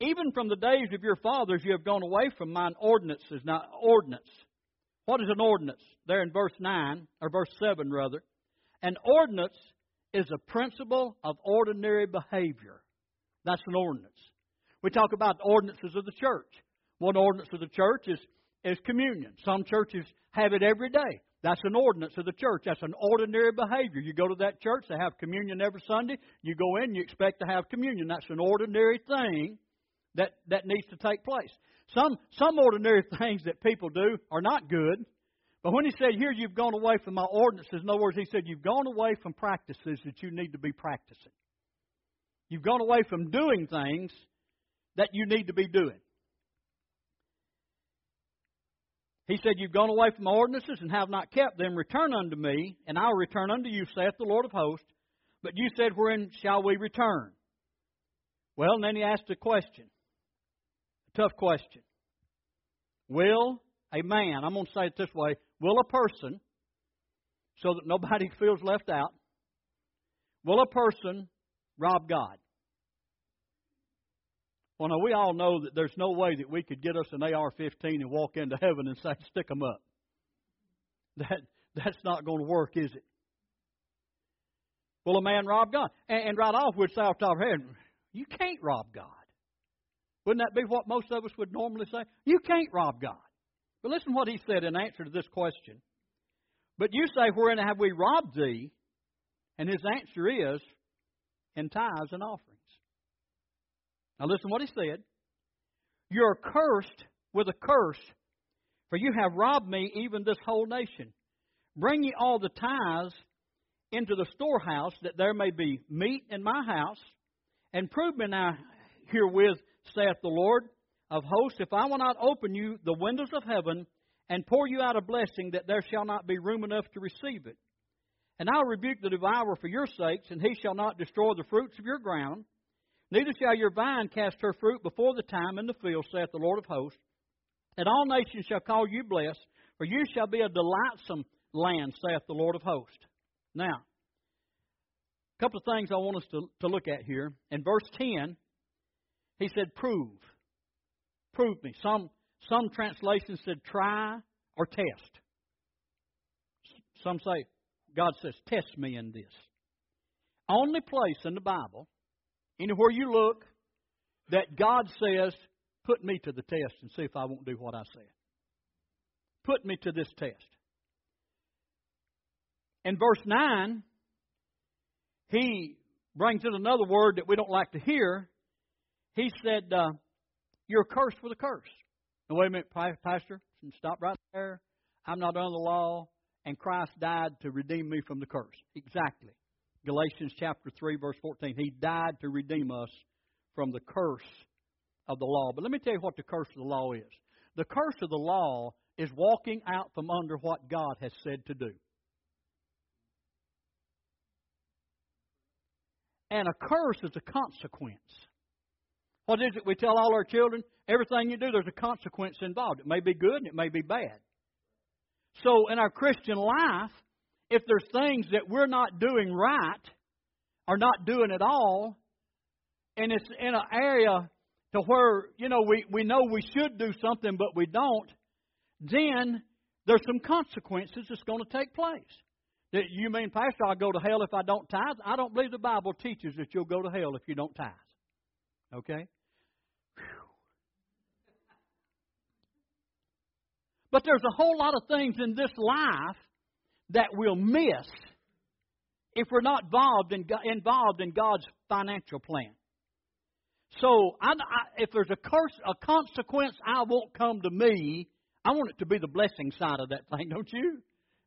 Even 0.00 0.32
from 0.32 0.48
the 0.48 0.56
days 0.56 0.88
of 0.92 1.02
your 1.02 1.16
fathers, 1.16 1.62
you 1.64 1.72
have 1.72 1.84
gone 1.84 2.02
away 2.02 2.30
from 2.36 2.52
mine 2.52 2.74
ordinances. 2.78 3.40
Now, 3.44 3.62
ordinance. 3.80 4.28
What 5.06 5.22
is 5.22 5.28
an 5.30 5.40
ordinance? 5.40 5.80
There 6.06 6.22
in 6.22 6.32
verse 6.32 6.52
9, 6.58 7.06
or 7.22 7.30
verse 7.30 7.48
7, 7.58 7.90
rather. 7.90 8.22
An 8.82 8.96
ordinance 9.04 9.56
is 10.12 10.26
a 10.32 10.50
principle 10.50 11.16
of 11.24 11.36
ordinary 11.44 12.06
behavior. 12.06 12.82
That's 13.44 13.62
an 13.66 13.74
ordinance. 13.74 14.12
We 14.82 14.90
talk 14.90 15.12
about 15.12 15.40
ordinances 15.42 15.94
of 15.96 16.04
the 16.04 16.12
church. 16.12 16.50
One 16.98 17.16
ordinance 17.16 17.48
of 17.52 17.60
the 17.60 17.68
church 17.68 18.04
is, 18.06 18.18
is 18.64 18.78
communion. 18.84 19.32
Some 19.44 19.64
churches 19.64 20.04
have 20.30 20.52
it 20.52 20.62
every 20.62 20.90
day. 20.90 21.20
That's 21.42 21.60
an 21.64 21.76
ordinance 21.76 22.14
of 22.16 22.24
the 22.24 22.32
church. 22.32 22.62
That's 22.66 22.82
an 22.82 22.94
ordinary 22.98 23.52
behavior. 23.52 24.00
You 24.00 24.14
go 24.14 24.28
to 24.28 24.34
that 24.40 24.60
church, 24.60 24.84
they 24.88 24.96
have 24.96 25.18
communion 25.18 25.60
every 25.60 25.82
Sunday. 25.86 26.18
You 26.42 26.54
go 26.54 26.76
in, 26.82 26.94
you 26.94 27.02
expect 27.02 27.40
to 27.40 27.46
have 27.46 27.68
communion. 27.68 28.08
That's 28.08 28.28
an 28.30 28.40
ordinary 28.40 29.00
thing 29.06 29.58
that, 30.14 30.32
that 30.48 30.66
needs 30.66 30.86
to 30.88 30.96
take 30.96 31.24
place. 31.24 31.50
Some, 31.94 32.16
some 32.32 32.58
ordinary 32.58 33.04
things 33.18 33.42
that 33.44 33.62
people 33.62 33.90
do 33.90 34.16
are 34.30 34.40
not 34.40 34.68
good. 34.68 35.04
But 35.66 35.72
when 35.72 35.84
he 35.84 35.90
said, 35.98 36.10
Here 36.16 36.30
you've 36.30 36.54
gone 36.54 36.74
away 36.74 36.94
from 37.04 37.14
my 37.14 37.24
ordinances, 37.24 37.80
in 37.82 37.90
other 37.90 38.00
words, 38.00 38.16
he 38.16 38.28
said, 38.30 38.42
You've 38.44 38.62
gone 38.62 38.86
away 38.86 39.16
from 39.20 39.32
practices 39.32 39.98
that 40.04 40.22
you 40.22 40.30
need 40.30 40.52
to 40.52 40.58
be 40.58 40.70
practicing. 40.70 41.32
You've 42.48 42.62
gone 42.62 42.80
away 42.80 42.98
from 43.10 43.32
doing 43.32 43.66
things 43.66 44.12
that 44.96 45.08
you 45.12 45.26
need 45.26 45.48
to 45.48 45.52
be 45.52 45.66
doing. 45.66 45.98
He 49.26 49.40
said, 49.42 49.54
You've 49.56 49.72
gone 49.72 49.90
away 49.90 50.10
from 50.14 50.26
my 50.26 50.30
ordinances 50.30 50.78
and 50.80 50.92
have 50.92 51.10
not 51.10 51.32
kept 51.32 51.58
them. 51.58 51.74
Return 51.74 52.14
unto 52.14 52.36
me, 52.36 52.76
and 52.86 52.96
I'll 52.96 53.14
return 53.14 53.50
unto 53.50 53.68
you, 53.68 53.86
saith 53.92 54.14
the 54.20 54.24
Lord 54.24 54.44
of 54.44 54.52
hosts. 54.52 54.86
But 55.42 55.54
you 55.56 55.68
said, 55.76 55.96
Wherein 55.96 56.30
shall 56.44 56.62
we 56.62 56.76
return? 56.76 57.32
Well, 58.54 58.74
and 58.74 58.84
then 58.84 58.94
he 58.94 59.02
asked 59.02 59.28
a 59.30 59.34
question. 59.34 59.86
A 61.12 61.22
tough 61.22 61.34
question. 61.34 61.82
Will 63.08 63.60
a 63.94 64.02
man, 64.02 64.40
I'm 64.44 64.54
going 64.54 64.66
to 64.66 64.72
say 64.72 64.86
it 64.86 64.96
this 64.96 65.12
way, 65.14 65.34
will 65.60 65.78
a 65.78 65.84
person, 65.84 66.40
so 67.58 67.74
that 67.74 67.86
nobody 67.86 68.30
feels 68.38 68.62
left 68.62 68.88
out, 68.88 69.12
will 70.44 70.60
a 70.60 70.66
person 70.66 71.28
rob 71.78 72.08
God? 72.08 72.36
Well, 74.78 74.90
now 74.90 74.98
we 74.98 75.14
all 75.14 75.32
know 75.32 75.62
that 75.62 75.74
there's 75.74 75.94
no 75.96 76.12
way 76.12 76.36
that 76.36 76.50
we 76.50 76.62
could 76.62 76.82
get 76.82 76.96
us 76.96 77.06
an 77.12 77.22
AR-15 77.22 77.72
and 77.82 78.10
walk 78.10 78.36
into 78.36 78.58
heaven 78.60 78.88
and 78.88 78.98
say, 78.98 79.14
"Stick 79.30 79.50
'em 79.50 79.62
up." 79.62 79.80
That 81.16 81.40
that's 81.74 82.04
not 82.04 82.26
going 82.26 82.38
to 82.38 82.46
work, 82.46 82.76
is 82.76 82.94
it? 82.94 83.04
Will 85.06 85.16
a 85.16 85.22
man 85.22 85.46
rob 85.46 85.72
God? 85.72 85.88
And, 86.08 86.28
and 86.28 86.38
right 86.38 86.54
off, 86.54 86.74
we'd 86.76 86.90
say 86.90 87.00
off 87.00 87.16
the 87.18 87.24
top 87.24 87.36
of 87.36 87.40
our 87.40 87.48
head, 87.48 87.60
"You 88.12 88.26
can't 88.26 88.62
rob 88.62 88.92
God." 88.92 89.06
Wouldn't 90.26 90.44
that 90.44 90.54
be 90.54 90.66
what 90.66 90.86
most 90.86 91.10
of 91.10 91.24
us 91.24 91.30
would 91.38 91.52
normally 91.52 91.86
say? 91.86 92.02
You 92.24 92.40
can't 92.40 92.68
rob 92.72 93.00
God. 93.00 93.16
But 93.86 93.92
listen 93.92 94.14
what 94.14 94.26
he 94.26 94.40
said 94.48 94.64
in 94.64 94.74
answer 94.74 95.04
to 95.04 95.10
this 95.10 95.28
question. 95.32 95.80
But 96.76 96.88
you 96.90 97.06
say, 97.06 97.30
Wherein 97.32 97.58
have 97.58 97.78
we 97.78 97.92
robbed 97.92 98.34
thee? 98.34 98.72
And 99.58 99.68
his 99.68 99.80
answer 99.88 100.28
is, 100.28 100.60
In 101.54 101.68
tithes 101.68 102.10
and 102.10 102.20
offerings. 102.20 102.58
Now 104.18 104.26
listen 104.26 104.50
what 104.50 104.60
he 104.60 104.66
said. 104.66 105.04
You're 106.10 106.34
cursed 106.34 107.04
with 107.32 107.46
a 107.46 107.52
curse, 107.52 108.00
for 108.90 108.96
you 108.96 109.12
have 109.16 109.34
robbed 109.34 109.68
me, 109.68 109.92
even 109.94 110.24
this 110.24 110.38
whole 110.44 110.66
nation. 110.66 111.12
Bring 111.76 112.02
ye 112.02 112.12
all 112.18 112.40
the 112.40 112.48
tithes 112.48 113.14
into 113.92 114.16
the 114.16 114.26
storehouse, 114.34 114.94
that 115.02 115.16
there 115.16 115.32
may 115.32 115.52
be 115.52 115.80
meat 115.88 116.24
in 116.28 116.42
my 116.42 116.64
house, 116.66 116.98
and 117.72 117.88
prove 117.88 118.16
me 118.16 118.26
now 118.26 118.58
herewith 119.12 119.58
saith 119.94 120.16
the 120.22 120.28
Lord 120.28 120.64
of 121.10 121.24
hosts, 121.24 121.60
if 121.60 121.72
I 121.72 121.86
will 121.86 121.98
not 121.98 122.16
open 122.20 122.54
you 122.54 122.78
the 122.84 122.92
windows 122.92 123.30
of 123.32 123.44
heaven 123.44 123.86
and 124.28 124.46
pour 124.46 124.66
you 124.66 124.80
out 124.80 124.96
a 124.96 125.00
blessing, 125.00 125.50
that 125.52 125.66
there 125.66 125.82
shall 125.90 126.04
not 126.04 126.26
be 126.26 126.38
room 126.38 126.64
enough 126.64 126.84
to 126.94 127.00
receive 127.00 127.46
it. 127.46 127.56
And 128.38 128.48
I'll 128.50 128.64
rebuke 128.64 128.98
the 129.00 129.10
devourer 129.10 129.56
for 129.56 129.68
your 129.68 129.86
sakes, 129.86 130.30
and 130.30 130.42
he 130.42 130.54
shall 130.60 130.74
not 130.74 130.98
destroy 130.98 131.34
the 131.34 131.44
fruits 131.48 131.78
of 131.78 131.86
your 131.86 131.98
ground. 131.98 132.44
Neither 133.10 133.30
shall 133.38 133.54
your 133.54 133.70
vine 133.70 134.08
cast 134.08 134.36
her 134.40 134.52
fruit 134.60 134.82
before 134.82 135.14
the 135.14 135.22
time 135.22 135.58
in 135.58 135.66
the 135.66 135.74
field, 135.80 136.06
saith 136.12 136.30
the 136.32 136.38
Lord 136.38 136.58
of 136.58 136.66
hosts. 136.66 136.98
And 137.78 137.88
all 137.88 138.04
nations 138.06 138.46
shall 138.46 138.60
call 138.60 138.88
you 138.88 139.04
blessed, 139.04 139.38
for 139.78 139.84
you 139.84 140.02
shall 140.12 140.26
be 140.26 140.40
a 140.40 140.48
delightsome 140.48 141.24
land, 141.54 141.94
saith 142.04 142.22
the 142.26 142.34
Lord 142.34 142.56
of 142.56 142.62
hosts. 142.62 142.98
Now, 143.54 143.82
a 145.38 145.42
couple 145.42 145.58
of 145.58 145.64
things 145.64 145.90
I 145.92 145.96
want 145.96 146.16
us 146.16 146.26
to, 146.32 146.50
to 146.60 146.66
look 146.66 146.88
at 146.88 147.04
here. 147.04 147.32
In 147.50 147.62
verse 147.62 147.88
10, 147.98 148.36
he 149.38 149.48
said, 149.48 149.74
prove. 149.74 150.18
Prove 151.36 151.62
me. 151.62 151.74
Some, 151.82 152.08
some 152.48 152.70
translations 152.70 153.40
said 153.44 153.60
try 153.62 154.16
or 154.56 154.64
test. 154.64 155.10
Some 157.04 157.18
say, 157.20 157.44
God 157.94 158.14
says, 158.22 158.32
test 158.48 158.78
me 158.78 158.96
in 158.96 159.12
this. 159.12 159.30
Only 160.48 160.80
place 160.80 161.18
in 161.26 161.34
the 161.34 161.42
Bible, 161.42 161.88
anywhere 162.58 162.90
you 162.90 163.12
look, 163.12 163.44
that 164.30 164.56
God 164.56 164.88
says, 164.98 165.34
put 165.84 166.02
me 166.02 166.18
to 166.24 166.32
the 166.32 166.42
test 166.42 166.74
and 166.80 166.90
see 166.96 167.02
if 167.02 167.14
I 167.14 167.26
won't 167.26 167.44
do 167.44 167.56
what 167.58 167.74
I 167.74 167.82
said. 167.92 168.08
Put 169.44 169.62
me 169.62 169.76
to 169.82 169.92
this 169.92 170.08
test. 170.16 170.34
In 172.86 172.96
verse 172.96 173.20
9, 173.26 173.82
he 175.28 175.76
brings 176.16 176.44
in 176.44 176.54
another 176.54 176.84
word 176.84 177.16
that 177.16 177.28
we 177.28 177.36
don't 177.36 177.50
like 177.50 177.72
to 177.72 177.78
hear 177.78 178.28
he 179.16 179.32
said, 179.42 179.72
uh, 179.72 179.92
You're 180.68 180.84
cursed 180.84 181.22
with 181.22 181.32
a 181.32 181.36
curse. 181.36 181.68
Now, 182.28 182.36
wait 182.36 182.48
a 182.48 182.50
minute, 182.50 182.70
Pastor. 182.72 183.40
Stop 183.78 183.98
right 184.00 184.16
there. 184.32 184.60
I'm 185.06 185.18
not 185.18 185.36
under 185.36 185.50
the 185.50 185.56
law, 185.56 186.08
and 186.44 186.58
Christ 186.58 186.92
died 187.00 187.32
to 187.42 187.50
redeem 187.50 187.88
me 187.88 188.00
from 188.06 188.18
the 188.18 188.26
curse. 188.26 188.56
Exactly. 188.74 189.30
Galatians 189.84 190.32
chapter 190.38 190.70
3, 190.76 190.96
verse 190.96 191.16
14. 191.22 191.54
He 191.56 191.70
died 191.70 192.14
to 192.20 192.28
redeem 192.28 192.70
us 192.72 192.90
from 193.54 193.70
the 193.70 193.80
curse 193.80 194.26
of 195.08 195.18
the 195.20 195.24
law. 195.24 195.52
But 195.54 195.62
let 195.62 195.70
me 195.70 195.78
tell 195.78 195.92
you 195.92 196.00
what 196.00 196.16
the 196.16 196.24
curse 196.24 196.48
of 196.48 196.62
the 196.62 196.68
law 196.68 196.92
is. 196.92 197.02
The 197.54 197.64
curse 197.64 197.94
of 198.02 198.10
the 198.10 198.16
law 198.16 198.74
is 198.98 199.10
walking 199.14 199.62
out 199.66 199.90
from 199.94 200.10
under 200.10 200.36
what 200.36 200.68
God 200.68 200.96
has 201.00 201.12
said 201.22 201.46
to 201.46 201.54
do. 201.54 201.70
And 206.30 206.48
a 206.48 206.66
curse 206.66 206.98
is 207.04 207.12
a 207.14 207.20
consequence. 207.20 208.00
What 209.26 209.40
is 209.40 209.56
it 209.56 209.66
we 209.66 209.74
tell 209.74 209.98
all 209.98 210.14
our 210.14 210.24
children? 210.24 210.62
Everything 210.88 211.30
you 211.30 211.36
do, 211.36 211.50
there's 211.50 211.66
a 211.66 211.80
consequence 211.80 212.36
involved. 212.40 212.80
It 212.80 212.86
may 212.86 213.00
be 213.00 213.14
good 213.14 213.34
and 213.34 213.46
it 213.46 213.54
may 213.54 213.68
be 213.68 213.82
bad. 213.82 214.18
So 215.42 215.68
in 215.70 215.78
our 215.78 215.90
Christian 215.90 216.36
life, 216.36 216.92
if 217.50 217.62
there's 217.66 217.84
things 217.92 218.26
that 218.32 218.48
we're 218.48 218.66
not 218.66 218.98
doing 218.98 219.32
right 219.32 219.90
or 220.68 220.76
not 220.78 221.04
doing 221.04 221.30
at 221.32 221.42
all, 221.42 221.96
and 222.96 223.12
it's 223.12 223.28
in 223.38 223.54
an 223.54 223.60
area 223.72 224.30
to 224.74 224.80
where, 224.80 225.26
you 225.36 225.48
know, 225.48 225.62
we, 225.66 225.84
we 225.90 226.04
know 226.04 226.22
we 226.30 226.42
should 226.42 226.78
do 226.78 226.92
something 227.00 227.36
but 227.36 227.54
we 227.54 227.66
don't, 227.66 228.10
then 228.80 229.42
there's 229.86 230.02
some 230.06 230.20
consequences 230.20 231.06
that's 231.08 231.22
going 231.24 231.42
to 231.42 231.58
take 231.58 231.74
place. 231.74 232.00
That 232.72 232.84
you 232.90 233.10
mean, 233.10 233.30
Pastor, 233.30 233.64
I'll 233.66 233.74
go 233.74 233.92
to 233.92 233.98
hell 233.98 234.22
if 234.22 234.34
I 234.34 234.42
don't 234.42 234.68
tithe? 234.68 234.98
I 235.04 235.16
don't 235.16 235.32
believe 235.32 235.50
the 235.50 235.58
Bible 235.58 235.94
teaches 235.94 236.34
that 236.36 236.48
you'll 236.52 236.64
go 236.64 236.82
to 236.82 236.90
hell 236.90 237.14
if 237.16 237.22
you 237.26 237.34
don't 237.34 237.54
tithe. 237.54 237.70
Okay? 238.74 239.06
But 243.92 244.04
there's 244.04 244.22
a 244.24 244.34
whole 244.34 244.58
lot 244.58 244.74
of 244.74 244.82
things 244.88 245.16
in 245.18 245.34
this 245.34 245.50
life 245.56 246.16
that 246.90 247.08
we'll 247.12 247.36
miss 247.36 247.86
if 249.14 249.28
we're 249.30 249.40
not 249.40 249.64
involved 249.64 250.12
in, 250.12 250.26
involved 250.44 251.00
in 251.00 251.12
God's 251.12 251.46
financial 251.68 252.20
plan. 252.20 252.52
So, 253.80 254.12
I, 254.22 254.30
I, 254.30 254.82
if 254.82 254.90
there's 254.92 255.10
a 255.10 255.16
curse, 255.16 255.52
a 255.66 255.74
consequence, 255.84 256.54
I 256.64 256.84
won't 256.86 257.12
come 257.14 257.40
to 257.42 257.50
me. 257.50 258.08
I 258.44 258.50
want 258.52 258.70
it 258.70 258.78
to 258.78 258.86
be 258.86 258.98
the 258.98 259.08
blessing 259.08 259.52
side 259.58 259.80
of 259.80 259.88
that 259.90 260.02
thing, 260.14 260.28
don't 260.30 260.50
you? 260.52 260.78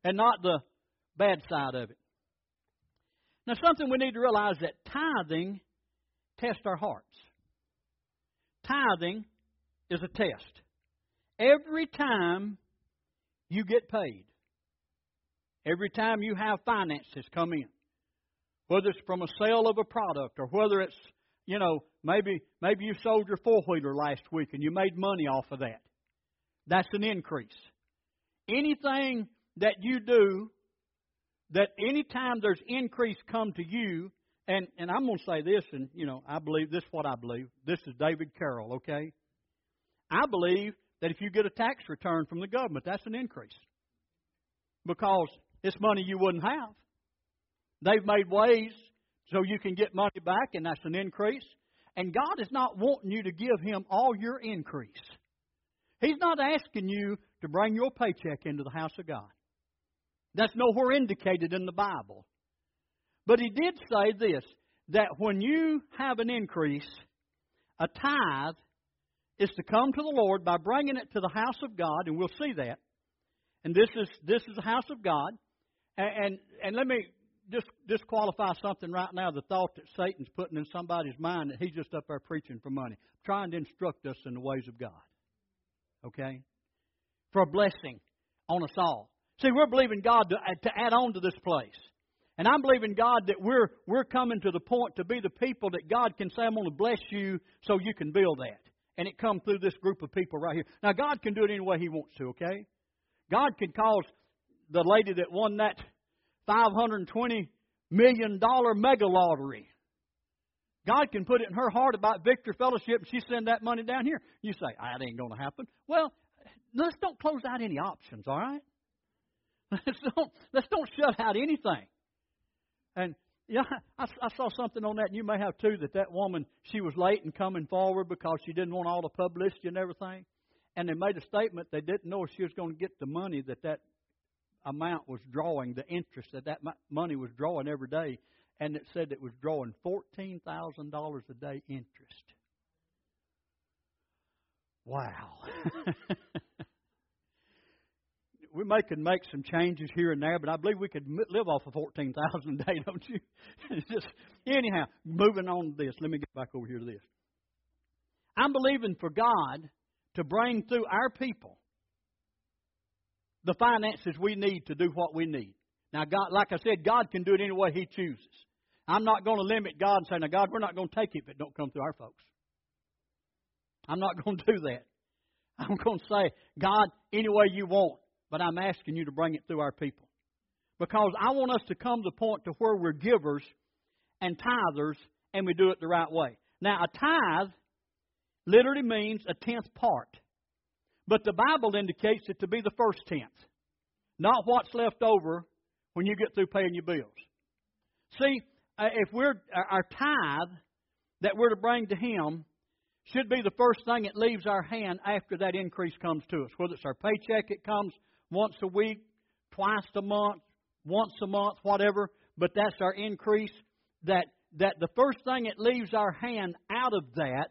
And 0.03 0.17
not 0.17 0.41
the 0.41 0.59
bad 1.17 1.41
side 1.49 1.75
of 1.75 1.89
it. 1.89 1.97
Now, 3.45 3.55
something 3.63 3.89
we 3.89 3.97
need 3.97 4.13
to 4.13 4.19
realize 4.19 4.55
that 4.61 4.73
tithing 4.85 5.59
tests 6.39 6.61
our 6.65 6.77
hearts. 6.77 7.05
Tithing 8.65 9.25
is 9.89 10.01
a 10.03 10.07
test. 10.07 10.61
Every 11.39 11.87
time 11.87 12.57
you 13.49 13.63
get 13.63 13.89
paid, 13.89 14.25
every 15.65 15.89
time 15.89 16.21
you 16.21 16.35
have 16.35 16.59
finances 16.65 17.25
come 17.33 17.53
in, 17.53 17.69
whether 18.67 18.89
it's 18.89 18.99
from 19.05 19.21
a 19.21 19.27
sale 19.41 19.67
of 19.67 19.77
a 19.77 19.85
product 19.85 20.37
or 20.37 20.47
whether 20.47 20.81
it's, 20.81 20.97
you 21.45 21.57
know, 21.57 21.83
maybe 22.03 22.41
maybe 22.61 22.85
you 22.85 22.93
sold 23.01 23.27
your 23.27 23.37
four 23.37 23.63
wheeler 23.67 23.95
last 23.95 24.21
week 24.31 24.49
and 24.53 24.61
you 24.61 24.69
made 24.69 24.97
money 24.97 25.27
off 25.27 25.45
of 25.51 25.59
that. 25.59 25.81
That's 26.67 26.87
an 26.91 27.03
increase. 27.03 27.47
Anything 28.47 29.27
that 29.57 29.75
you 29.79 29.99
do 29.99 30.51
that 31.51 31.69
anytime 31.79 32.39
there's 32.41 32.61
increase 32.67 33.17
come 33.31 33.53
to 33.53 33.63
you, 33.65 34.11
and, 34.47 34.67
and 34.77 34.91
I'm 34.91 35.05
going 35.05 35.17
to 35.17 35.23
say 35.25 35.41
this, 35.41 35.63
and, 35.71 35.89
you 35.93 36.05
know, 36.05 36.21
I 36.27 36.39
believe 36.39 36.69
this 36.69 36.83
is 36.83 36.89
what 36.91 37.05
I 37.05 37.15
believe. 37.15 37.47
This 37.65 37.79
is 37.87 37.93
David 37.99 38.31
Carroll, 38.37 38.73
okay? 38.73 39.11
I 40.11 40.25
believe 40.29 40.73
that 41.01 41.11
if 41.11 41.21
you 41.21 41.29
get 41.29 41.45
a 41.45 41.49
tax 41.49 41.83
return 41.87 42.25
from 42.25 42.39
the 42.39 42.47
government, 42.47 42.85
that's 42.85 43.05
an 43.05 43.15
increase. 43.15 43.57
Because 44.85 45.27
it's 45.63 45.77
money 45.79 46.03
you 46.05 46.17
wouldn't 46.17 46.43
have. 46.43 46.69
They've 47.81 48.05
made 48.05 48.29
ways 48.29 48.71
so 49.31 49.43
you 49.43 49.59
can 49.59 49.75
get 49.75 49.93
money 49.93 50.19
back, 50.23 50.49
and 50.53 50.65
that's 50.65 50.83
an 50.83 50.95
increase. 50.95 51.43
And 51.95 52.13
God 52.13 52.39
is 52.39 52.51
not 52.51 52.77
wanting 52.77 53.11
you 53.11 53.23
to 53.23 53.31
give 53.31 53.59
Him 53.61 53.85
all 53.89 54.15
your 54.15 54.39
increase. 54.39 54.89
He's 56.01 56.17
not 56.19 56.39
asking 56.39 56.89
you 56.89 57.17
to 57.41 57.49
bring 57.49 57.75
your 57.75 57.91
paycheck 57.91 58.45
into 58.45 58.63
the 58.63 58.69
house 58.69 58.91
of 58.97 59.07
God. 59.07 59.27
That's 60.35 60.53
nowhere 60.55 60.91
indicated 60.91 61.53
in 61.53 61.65
the 61.65 61.71
Bible. 61.71 62.25
But 63.25 63.39
He 63.39 63.49
did 63.49 63.77
say 63.91 64.13
this 64.17 64.43
that 64.89 65.09
when 65.17 65.41
you 65.41 65.81
have 65.97 66.19
an 66.19 66.29
increase, 66.29 66.89
a 67.79 67.87
tithe 67.87 68.55
is 69.39 69.49
to 69.55 69.63
come 69.63 69.91
to 69.93 70.01
the 70.01 70.13
Lord 70.13 70.43
by 70.43 70.57
bringing 70.57 70.97
it 70.97 71.11
to 71.13 71.21
the 71.21 71.29
house 71.29 71.57
of 71.63 71.75
God, 71.77 72.07
and 72.07 72.17
we'll 72.17 72.29
see 72.41 72.53
that. 72.57 72.79
And 73.63 73.73
this 73.73 73.89
is 73.95 74.09
this 74.23 74.41
is 74.47 74.55
the 74.55 74.61
house 74.61 74.89
of 74.91 75.01
God. 75.01 75.31
And 75.97 76.25
and, 76.25 76.37
and 76.63 76.75
let 76.75 76.87
me 76.87 77.05
just 77.51 77.67
disqualify 77.87 78.53
something 78.61 78.91
right 78.91 79.09
now, 79.13 79.31
the 79.31 79.41
thought 79.41 79.75
that 79.75 79.85
Satan's 79.97 80.27
putting 80.35 80.57
in 80.57 80.65
somebody's 80.71 81.17
mind 81.17 81.49
that 81.49 81.57
he's 81.59 81.73
just 81.73 81.93
up 81.93 82.05
there 82.07 82.19
preaching 82.19 82.59
for 82.61 82.69
money, 82.69 82.95
trying 83.25 83.51
to 83.51 83.57
instruct 83.57 84.05
us 84.05 84.17
in 84.25 84.35
the 84.35 84.39
ways 84.39 84.63
of 84.67 84.77
God. 84.77 84.91
Okay? 86.05 86.41
For 87.33 87.41
a 87.41 87.47
blessing 87.47 87.99
on 88.47 88.63
us 88.63 88.73
all. 88.77 89.09
See, 89.41 89.51
we're 89.51 89.67
believing 89.67 90.01
God 90.01 90.29
to, 90.29 90.35
uh, 90.35 90.55
to 90.63 90.69
add 90.77 90.93
on 90.93 91.13
to 91.13 91.19
this 91.19 91.37
place. 91.43 91.69
And 92.37 92.47
I'm 92.47 92.61
believing 92.61 92.93
God 92.93 93.27
that 93.27 93.41
we're 93.41 93.69
we're 93.87 94.03
coming 94.03 94.39
to 94.41 94.51
the 94.51 94.59
point 94.59 94.95
to 94.97 95.03
be 95.03 95.19
the 95.19 95.29
people 95.29 95.71
that 95.71 95.89
God 95.89 96.17
can 96.17 96.29
say, 96.29 96.43
I'm 96.43 96.55
going 96.55 96.65
to 96.65 96.75
bless 96.75 96.99
you 97.09 97.39
so 97.63 97.79
you 97.79 97.93
can 97.93 98.11
build 98.11 98.39
that 98.39 98.68
and 98.99 99.07
it 99.07 99.17
come 99.17 99.39
through 99.39 99.57
this 99.59 99.73
group 99.81 100.03
of 100.03 100.11
people 100.11 100.37
right 100.37 100.53
here. 100.53 100.65
Now, 100.83 100.91
God 100.91 101.21
can 101.23 101.33
do 101.33 101.43
it 101.43 101.49
any 101.49 101.59
way 101.59 101.79
He 101.79 101.89
wants 101.89 102.15
to, 102.17 102.25
okay? 102.29 102.65
God 103.31 103.57
can 103.57 103.71
cause 103.71 104.03
the 104.69 104.83
lady 104.85 105.13
that 105.13 105.31
won 105.31 105.57
that 105.57 105.77
$520 106.47 107.47
million 107.89 108.39
mega 108.75 109.07
lottery 109.07 109.67
God 110.89 111.11
can 111.11 111.23
put 111.23 111.41
it 111.41 111.49
in 111.49 111.55
her 111.55 111.69
heart 111.69 111.93
about 111.93 112.23
Victory 112.23 112.53
Fellowship, 112.57 112.99
and 112.99 113.07
she 113.11 113.19
send 113.29 113.47
that 113.47 113.61
money 113.61 113.83
down 113.83 114.05
here. 114.05 114.21
You 114.41 114.53
say, 114.53 114.75
ah, 114.79 114.97
that 114.97 115.05
ain't 115.05 115.17
going 115.17 115.31
to 115.31 115.37
happen. 115.37 115.67
Well, 115.87 116.11
let's 116.73 116.95
don't 117.01 117.19
close 117.19 117.41
out 117.47 117.61
any 117.61 117.77
options, 117.77 118.25
all 118.27 118.39
right? 118.39 118.61
Let's 119.85 119.99
don't 120.15 120.31
let's 120.51 120.67
don't 120.69 120.89
shut 120.99 121.19
out 121.19 121.35
anything. 121.35 121.85
And 122.95 123.13
yeah, 123.49 123.63
I, 123.97 124.05
I 124.21 124.29
saw 124.37 124.49
something 124.49 124.85
on 124.85 124.97
that, 124.97 125.07
and 125.07 125.15
you 125.15 125.23
may 125.23 125.37
have 125.37 125.57
too. 125.57 125.77
That 125.81 125.93
that 125.93 126.11
woman 126.11 126.45
she 126.63 126.81
was 126.81 126.95
late 126.95 127.23
in 127.23 127.31
coming 127.31 127.67
forward 127.67 128.07
because 128.07 128.39
she 128.45 128.53
didn't 128.53 128.73
want 128.73 128.87
all 128.87 129.01
the 129.01 129.09
publicity 129.09 129.67
and 129.67 129.77
everything. 129.77 130.25
And 130.75 130.87
they 130.87 130.93
made 130.93 131.17
a 131.17 131.21
statement 131.21 131.67
they 131.71 131.81
didn't 131.81 132.05
know 132.05 132.23
if 132.23 132.29
she 132.37 132.43
was 132.43 132.53
going 132.55 132.73
to 132.73 132.79
get 132.79 132.97
the 132.99 133.05
money 133.05 133.41
that 133.41 133.63
that 133.63 133.79
amount 134.65 135.09
was 135.09 135.19
drawing, 135.31 135.73
the 135.73 135.87
interest 135.87 136.29
that 136.31 136.45
that 136.45 136.59
money 136.89 137.15
was 137.15 137.31
drawing 137.37 137.67
every 137.67 137.87
day 137.89 138.19
and 138.59 138.75
it 138.75 138.85
said 138.93 139.11
it 139.11 139.21
was 139.21 139.31
drawing 139.41 139.73
$14,000 139.85 141.21
a 141.29 141.33
day 141.33 141.61
interest. 141.67 142.23
Wow. 144.85 145.37
we 148.53 148.63
may 148.63 148.81
could 148.87 148.99
make 148.99 149.21
some 149.31 149.43
changes 149.43 149.89
here 149.95 150.11
and 150.11 150.21
there, 150.21 150.39
but 150.39 150.49
I 150.49 150.57
believe 150.57 150.79
we 150.79 150.89
could 150.89 151.07
live 151.07 151.47
off 151.47 151.65
of 151.65 151.73
14,000 151.73 152.61
a 152.61 152.63
day, 152.63 152.79
don't 152.85 153.03
you? 153.07 153.19
just 153.91 154.07
anyhow, 154.47 154.85
moving 155.05 155.47
on 155.47 155.75
to 155.75 155.83
this. 155.83 155.95
Let 156.01 156.11
me 156.11 156.17
get 156.17 156.33
back 156.35 156.49
over 156.53 156.65
here 156.65 156.79
to 156.79 156.85
this. 156.85 157.01
I'm 158.37 158.53
believing 158.53 158.95
for 158.99 159.09
God 159.09 159.69
to 160.15 160.23
bring 160.23 160.63
through 160.63 160.85
our 160.85 161.09
people 161.09 161.57
the 163.43 163.53
finances 163.55 164.15
we 164.19 164.35
need 164.35 164.65
to 164.67 164.75
do 164.75 164.91
what 164.93 165.13
we 165.13 165.25
need. 165.25 165.53
Now, 165.93 166.05
God, 166.05 166.27
like 166.31 166.51
I 166.51 166.57
said, 166.57 166.83
God 166.83 167.11
can 167.11 167.23
do 167.23 167.33
it 167.33 167.41
any 167.41 167.51
way 167.51 167.71
He 167.73 167.85
chooses. 167.85 168.25
I'm 168.87 169.03
not 169.03 169.23
going 169.23 169.37
to 169.37 169.43
limit 169.43 169.79
God 169.79 169.97
and 169.97 170.07
say, 170.07 170.17
now, 170.17 170.27
God, 170.27 170.49
we're 170.51 170.59
not 170.59 170.75
going 170.75 170.89
to 170.89 170.95
take 170.95 171.15
it 171.15 171.23
if 171.23 171.29
it 171.29 171.37
don't 171.37 171.55
come 171.55 171.69
through 171.71 171.83
our 171.83 171.93
folks. 171.93 172.23
I'm 173.87 173.99
not 173.99 174.23
going 174.23 174.37
to 174.45 174.45
do 174.45 174.59
that. 174.61 174.85
I'm 175.57 175.75
going 175.75 175.99
to 175.99 176.05
say, 176.05 176.31
God, 176.57 176.89
any 177.11 177.27
way 177.27 177.45
you 177.51 177.65
want, 177.65 177.99
but 178.31 178.41
I'm 178.41 178.57
asking 178.57 178.95
you 178.95 179.05
to 179.05 179.11
bring 179.11 179.35
it 179.35 179.43
through 179.47 179.59
our 179.59 179.71
people. 179.71 180.07
Because 180.79 181.11
I 181.19 181.31
want 181.31 181.51
us 181.51 181.61
to 181.67 181.75
come 181.75 182.03
to 182.03 182.09
the 182.09 182.17
point 182.17 182.45
to 182.45 182.51
where 182.59 182.75
we're 182.75 182.93
givers 182.93 183.43
and 184.21 184.37
tithers 184.37 184.95
and 185.33 185.45
we 185.45 185.53
do 185.53 185.71
it 185.71 185.79
the 185.79 185.87
right 185.87 186.09
way. 186.09 186.37
Now, 186.61 186.83
a 186.83 186.97
tithe 186.97 187.51
literally 188.45 188.81
means 188.81 189.21
a 189.27 189.33
tenth 189.33 189.73
part. 189.75 190.09
But 191.07 191.23
the 191.23 191.33
Bible 191.33 191.75
indicates 191.75 192.25
it 192.27 192.39
to 192.39 192.47
be 192.47 192.61
the 192.61 192.71
first 192.77 193.01
tenth, 193.07 193.31
not 194.19 194.43
what's 194.45 194.73
left 194.73 195.01
over 195.01 195.43
when 195.93 196.05
you 196.05 196.15
get 196.15 196.35
through 196.35 196.47
paying 196.47 196.75
your 196.75 196.83
bills. 196.83 197.13
See, 198.21 198.41
uh, 198.77 198.89
if 198.93 199.11
we're 199.11 199.41
our 199.53 199.83
tithe 199.91 200.55
that 201.21 201.35
we're 201.35 201.49
to 201.49 201.55
bring 201.55 201.87
to 201.87 201.95
Him 201.95 202.45
should 203.05 203.27
be 203.27 203.41
the 203.41 203.51
first 203.57 203.83
thing 203.85 204.03
that 204.03 204.15
leaves 204.15 204.45
our 204.45 204.61
hand 204.61 204.99
after 205.05 205.37
that 205.37 205.55
increase 205.55 205.93
comes 206.01 206.23
to 206.29 206.43
us. 206.43 206.51
Whether 206.57 206.75
it's 206.75 206.85
our 206.85 206.93
paycheck, 206.93 207.45
it 207.49 207.63
comes 207.63 207.91
once 208.31 208.55
a 208.61 208.67
week, 208.67 209.01
twice 209.51 209.87
a 209.95 210.01
month, 210.01 210.41
once 210.85 211.13
a 211.21 211.27
month, 211.27 211.57
whatever. 211.63 212.09
But 212.37 212.51
that's 212.55 212.81
our 212.81 212.93
increase. 212.93 213.51
That 214.03 214.25
that 214.57 214.75
the 214.79 214.87
first 214.95 215.19
thing 215.23 215.43
that 215.43 215.59
leaves 215.59 215.93
our 215.93 216.11
hand 216.11 216.55
out 216.71 216.93
of 216.93 217.03
that 217.15 217.49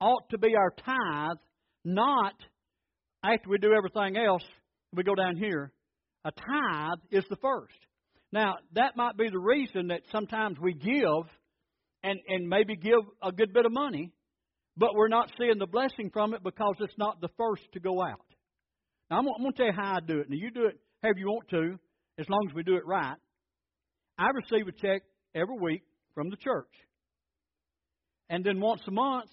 ought 0.00 0.28
to 0.30 0.38
be 0.38 0.54
our 0.56 0.70
tithe, 0.70 1.38
not 1.84 2.34
after 3.24 3.48
we 3.48 3.58
do 3.58 3.72
everything 3.72 4.16
else. 4.16 4.44
We 4.92 5.02
go 5.02 5.14
down 5.14 5.36
here. 5.36 5.72
A 6.24 6.30
tithe 6.30 7.00
is 7.10 7.24
the 7.28 7.36
first. 7.36 7.74
Now, 8.32 8.56
that 8.74 8.96
might 8.96 9.16
be 9.16 9.28
the 9.30 9.38
reason 9.38 9.88
that 9.88 10.02
sometimes 10.10 10.58
we 10.60 10.74
give 10.74 11.30
and, 12.02 12.18
and 12.28 12.48
maybe 12.48 12.76
give 12.76 13.00
a 13.22 13.32
good 13.32 13.52
bit 13.52 13.66
of 13.66 13.72
money, 13.72 14.12
but 14.76 14.94
we're 14.94 15.08
not 15.08 15.30
seeing 15.38 15.58
the 15.58 15.66
blessing 15.66 16.10
from 16.12 16.34
it 16.34 16.42
because 16.42 16.74
it's 16.80 16.98
not 16.98 17.20
the 17.20 17.28
first 17.36 17.62
to 17.72 17.80
go 17.80 18.02
out. 18.02 18.25
Now, 19.10 19.18
I'm, 19.18 19.26
I'm 19.28 19.42
going 19.42 19.52
to 19.52 19.56
tell 19.56 19.66
you 19.66 19.72
how 19.72 19.96
I 19.96 20.00
do 20.00 20.20
it. 20.20 20.30
Now, 20.30 20.36
you 20.36 20.50
do 20.50 20.66
it 20.66 20.78
however 21.02 21.18
you 21.18 21.26
want 21.26 21.48
to, 21.50 21.78
as 22.18 22.28
long 22.28 22.46
as 22.48 22.54
we 22.54 22.62
do 22.62 22.76
it 22.76 22.86
right. 22.86 23.16
I 24.18 24.28
receive 24.30 24.66
a 24.66 24.72
check 24.72 25.02
every 25.34 25.58
week 25.58 25.82
from 26.14 26.30
the 26.30 26.36
church. 26.36 26.72
And 28.28 28.44
then 28.44 28.60
once 28.60 28.80
a 28.88 28.90
month, 28.90 29.30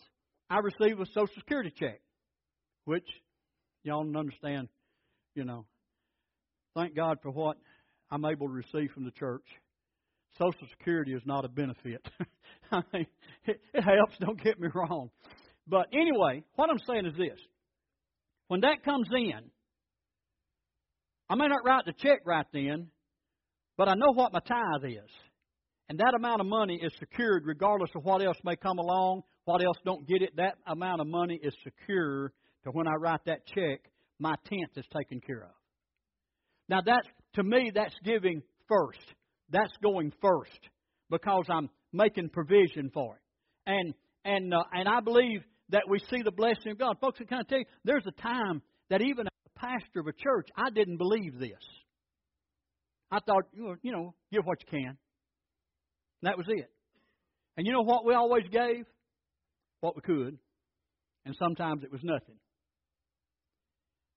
I 0.50 0.60
receive 0.60 1.00
a 1.00 1.06
Social 1.08 1.34
Security 1.38 1.74
check, 1.80 2.02
which 2.86 3.08
y'all 3.84 4.04
don't 4.04 4.16
understand, 4.16 4.68
you 5.36 5.46
know. 5.46 5.66
Thank 6.76 6.96
God 6.96 7.20
for 7.24 7.32
what 7.32 7.58
I'm 8.12 8.26
able 8.26 8.48
to 8.48 8.54
receive 8.54 8.92
from 8.92 9.06
the 9.06 9.12
church. 9.12 9.46
Social 10.38 10.68
Security 10.78 11.14
is 11.14 11.22
not 11.26 11.46
a 11.46 11.48
benefit. 11.48 12.06
I 12.72 12.82
mean, 12.94 13.08
it, 13.46 13.62
it 13.74 13.82
helps, 13.82 14.18
don't 14.20 14.42
get 14.44 14.60
me 14.60 14.68
wrong. 14.74 15.10
But 15.68 15.88
anyway, 15.94 16.44
what 16.56 16.70
I'm 16.70 16.80
saying 16.88 17.06
is 17.06 17.16
this. 17.18 17.40
When 18.48 18.62
that 18.62 18.84
comes 18.84 19.08
in, 19.16 19.50
I 21.34 21.36
may 21.36 21.48
not 21.48 21.66
write 21.66 21.86
the 21.88 21.94
check 21.94 22.20
right 22.26 22.46
then, 22.54 22.90
but 23.76 23.88
I 23.88 23.96
know 23.96 24.14
what 24.14 24.34
my 24.34 24.40
tithe 24.40 24.86
is. 24.86 25.10
And 25.90 25.98
that 25.98 26.14
amount 26.16 26.42
of 26.42 26.46
money 26.46 26.80
is 26.80 26.94
secured 27.00 27.48
regardless 27.48 27.90
of 27.96 28.04
what 28.04 28.24
else 28.24 28.38
may 28.44 28.56
come 28.56 28.78
along, 28.78 29.24
what 29.46 29.64
else 29.64 29.78
don't 29.84 30.08
get 30.08 30.22
it. 30.22 30.36
That 30.38 30.58
amount 30.68 31.02
of 31.02 31.08
money 31.08 31.40
is 31.42 31.56
secure 31.64 32.32
to 32.66 32.70
when 32.70 32.88
I 32.88 32.94
write 33.00 33.22
that 33.26 33.48
check, 33.48 33.80
my 34.20 34.36
tenth 34.46 34.78
is 34.78 34.86
taken 34.96 35.22
care 35.22 35.42
of. 35.42 35.56
Now 36.70 36.82
that's 36.86 37.08
to 37.34 37.44
me 37.44 37.72
that's 37.74 37.96
giving 38.06 38.44
first. 38.70 39.04
That's 39.50 39.74
going 39.82 40.14
first 40.22 40.60
because 41.10 41.46
I'm 41.50 41.68
making 41.92 42.30
provision 42.30 42.92
for 42.94 43.16
it. 43.16 43.22
And 43.66 43.96
and 44.24 44.54
uh, 44.54 44.66
and 44.72 44.88
I 44.88 45.00
believe 45.00 45.42
that 45.70 45.90
we 45.90 45.98
see 46.12 46.22
the 46.24 46.32
blessing 46.32 46.74
of 46.74 46.78
God. 46.78 46.98
Folks, 47.02 47.18
I 47.22 47.24
kind 47.24 47.42
of 47.42 47.48
tell 47.48 47.58
you, 47.58 47.66
there's 47.84 48.06
a 48.06 48.22
time 48.22 48.62
that 48.92 49.02
even 49.02 49.26
pastor 49.64 50.02
of 50.02 50.08
a 50.08 50.14
church, 50.14 50.50
I 50.56 50.70
didn't 50.70 50.98
believe 50.98 51.40
this. 51.40 51.52
I 53.12 53.20
thought, 53.20 53.44
you 53.54 53.92
know, 53.92 54.14
give 54.32 54.44
what 54.44 54.60
you 54.62 54.80
can. 54.80 54.98
that 56.24 56.38
was 56.38 56.48
it. 56.50 56.70
And 57.56 57.68
you 57.68 57.74
know 57.74 57.84
what 57.84 58.06
we 58.06 58.14
always 58.14 58.46
gave? 58.52 58.86
What 59.82 59.96
we 59.96 60.02
could. 60.02 60.38
And 61.26 61.36
sometimes 61.38 61.84
it 61.84 61.92
was 61.92 62.02
nothing. 62.04 62.36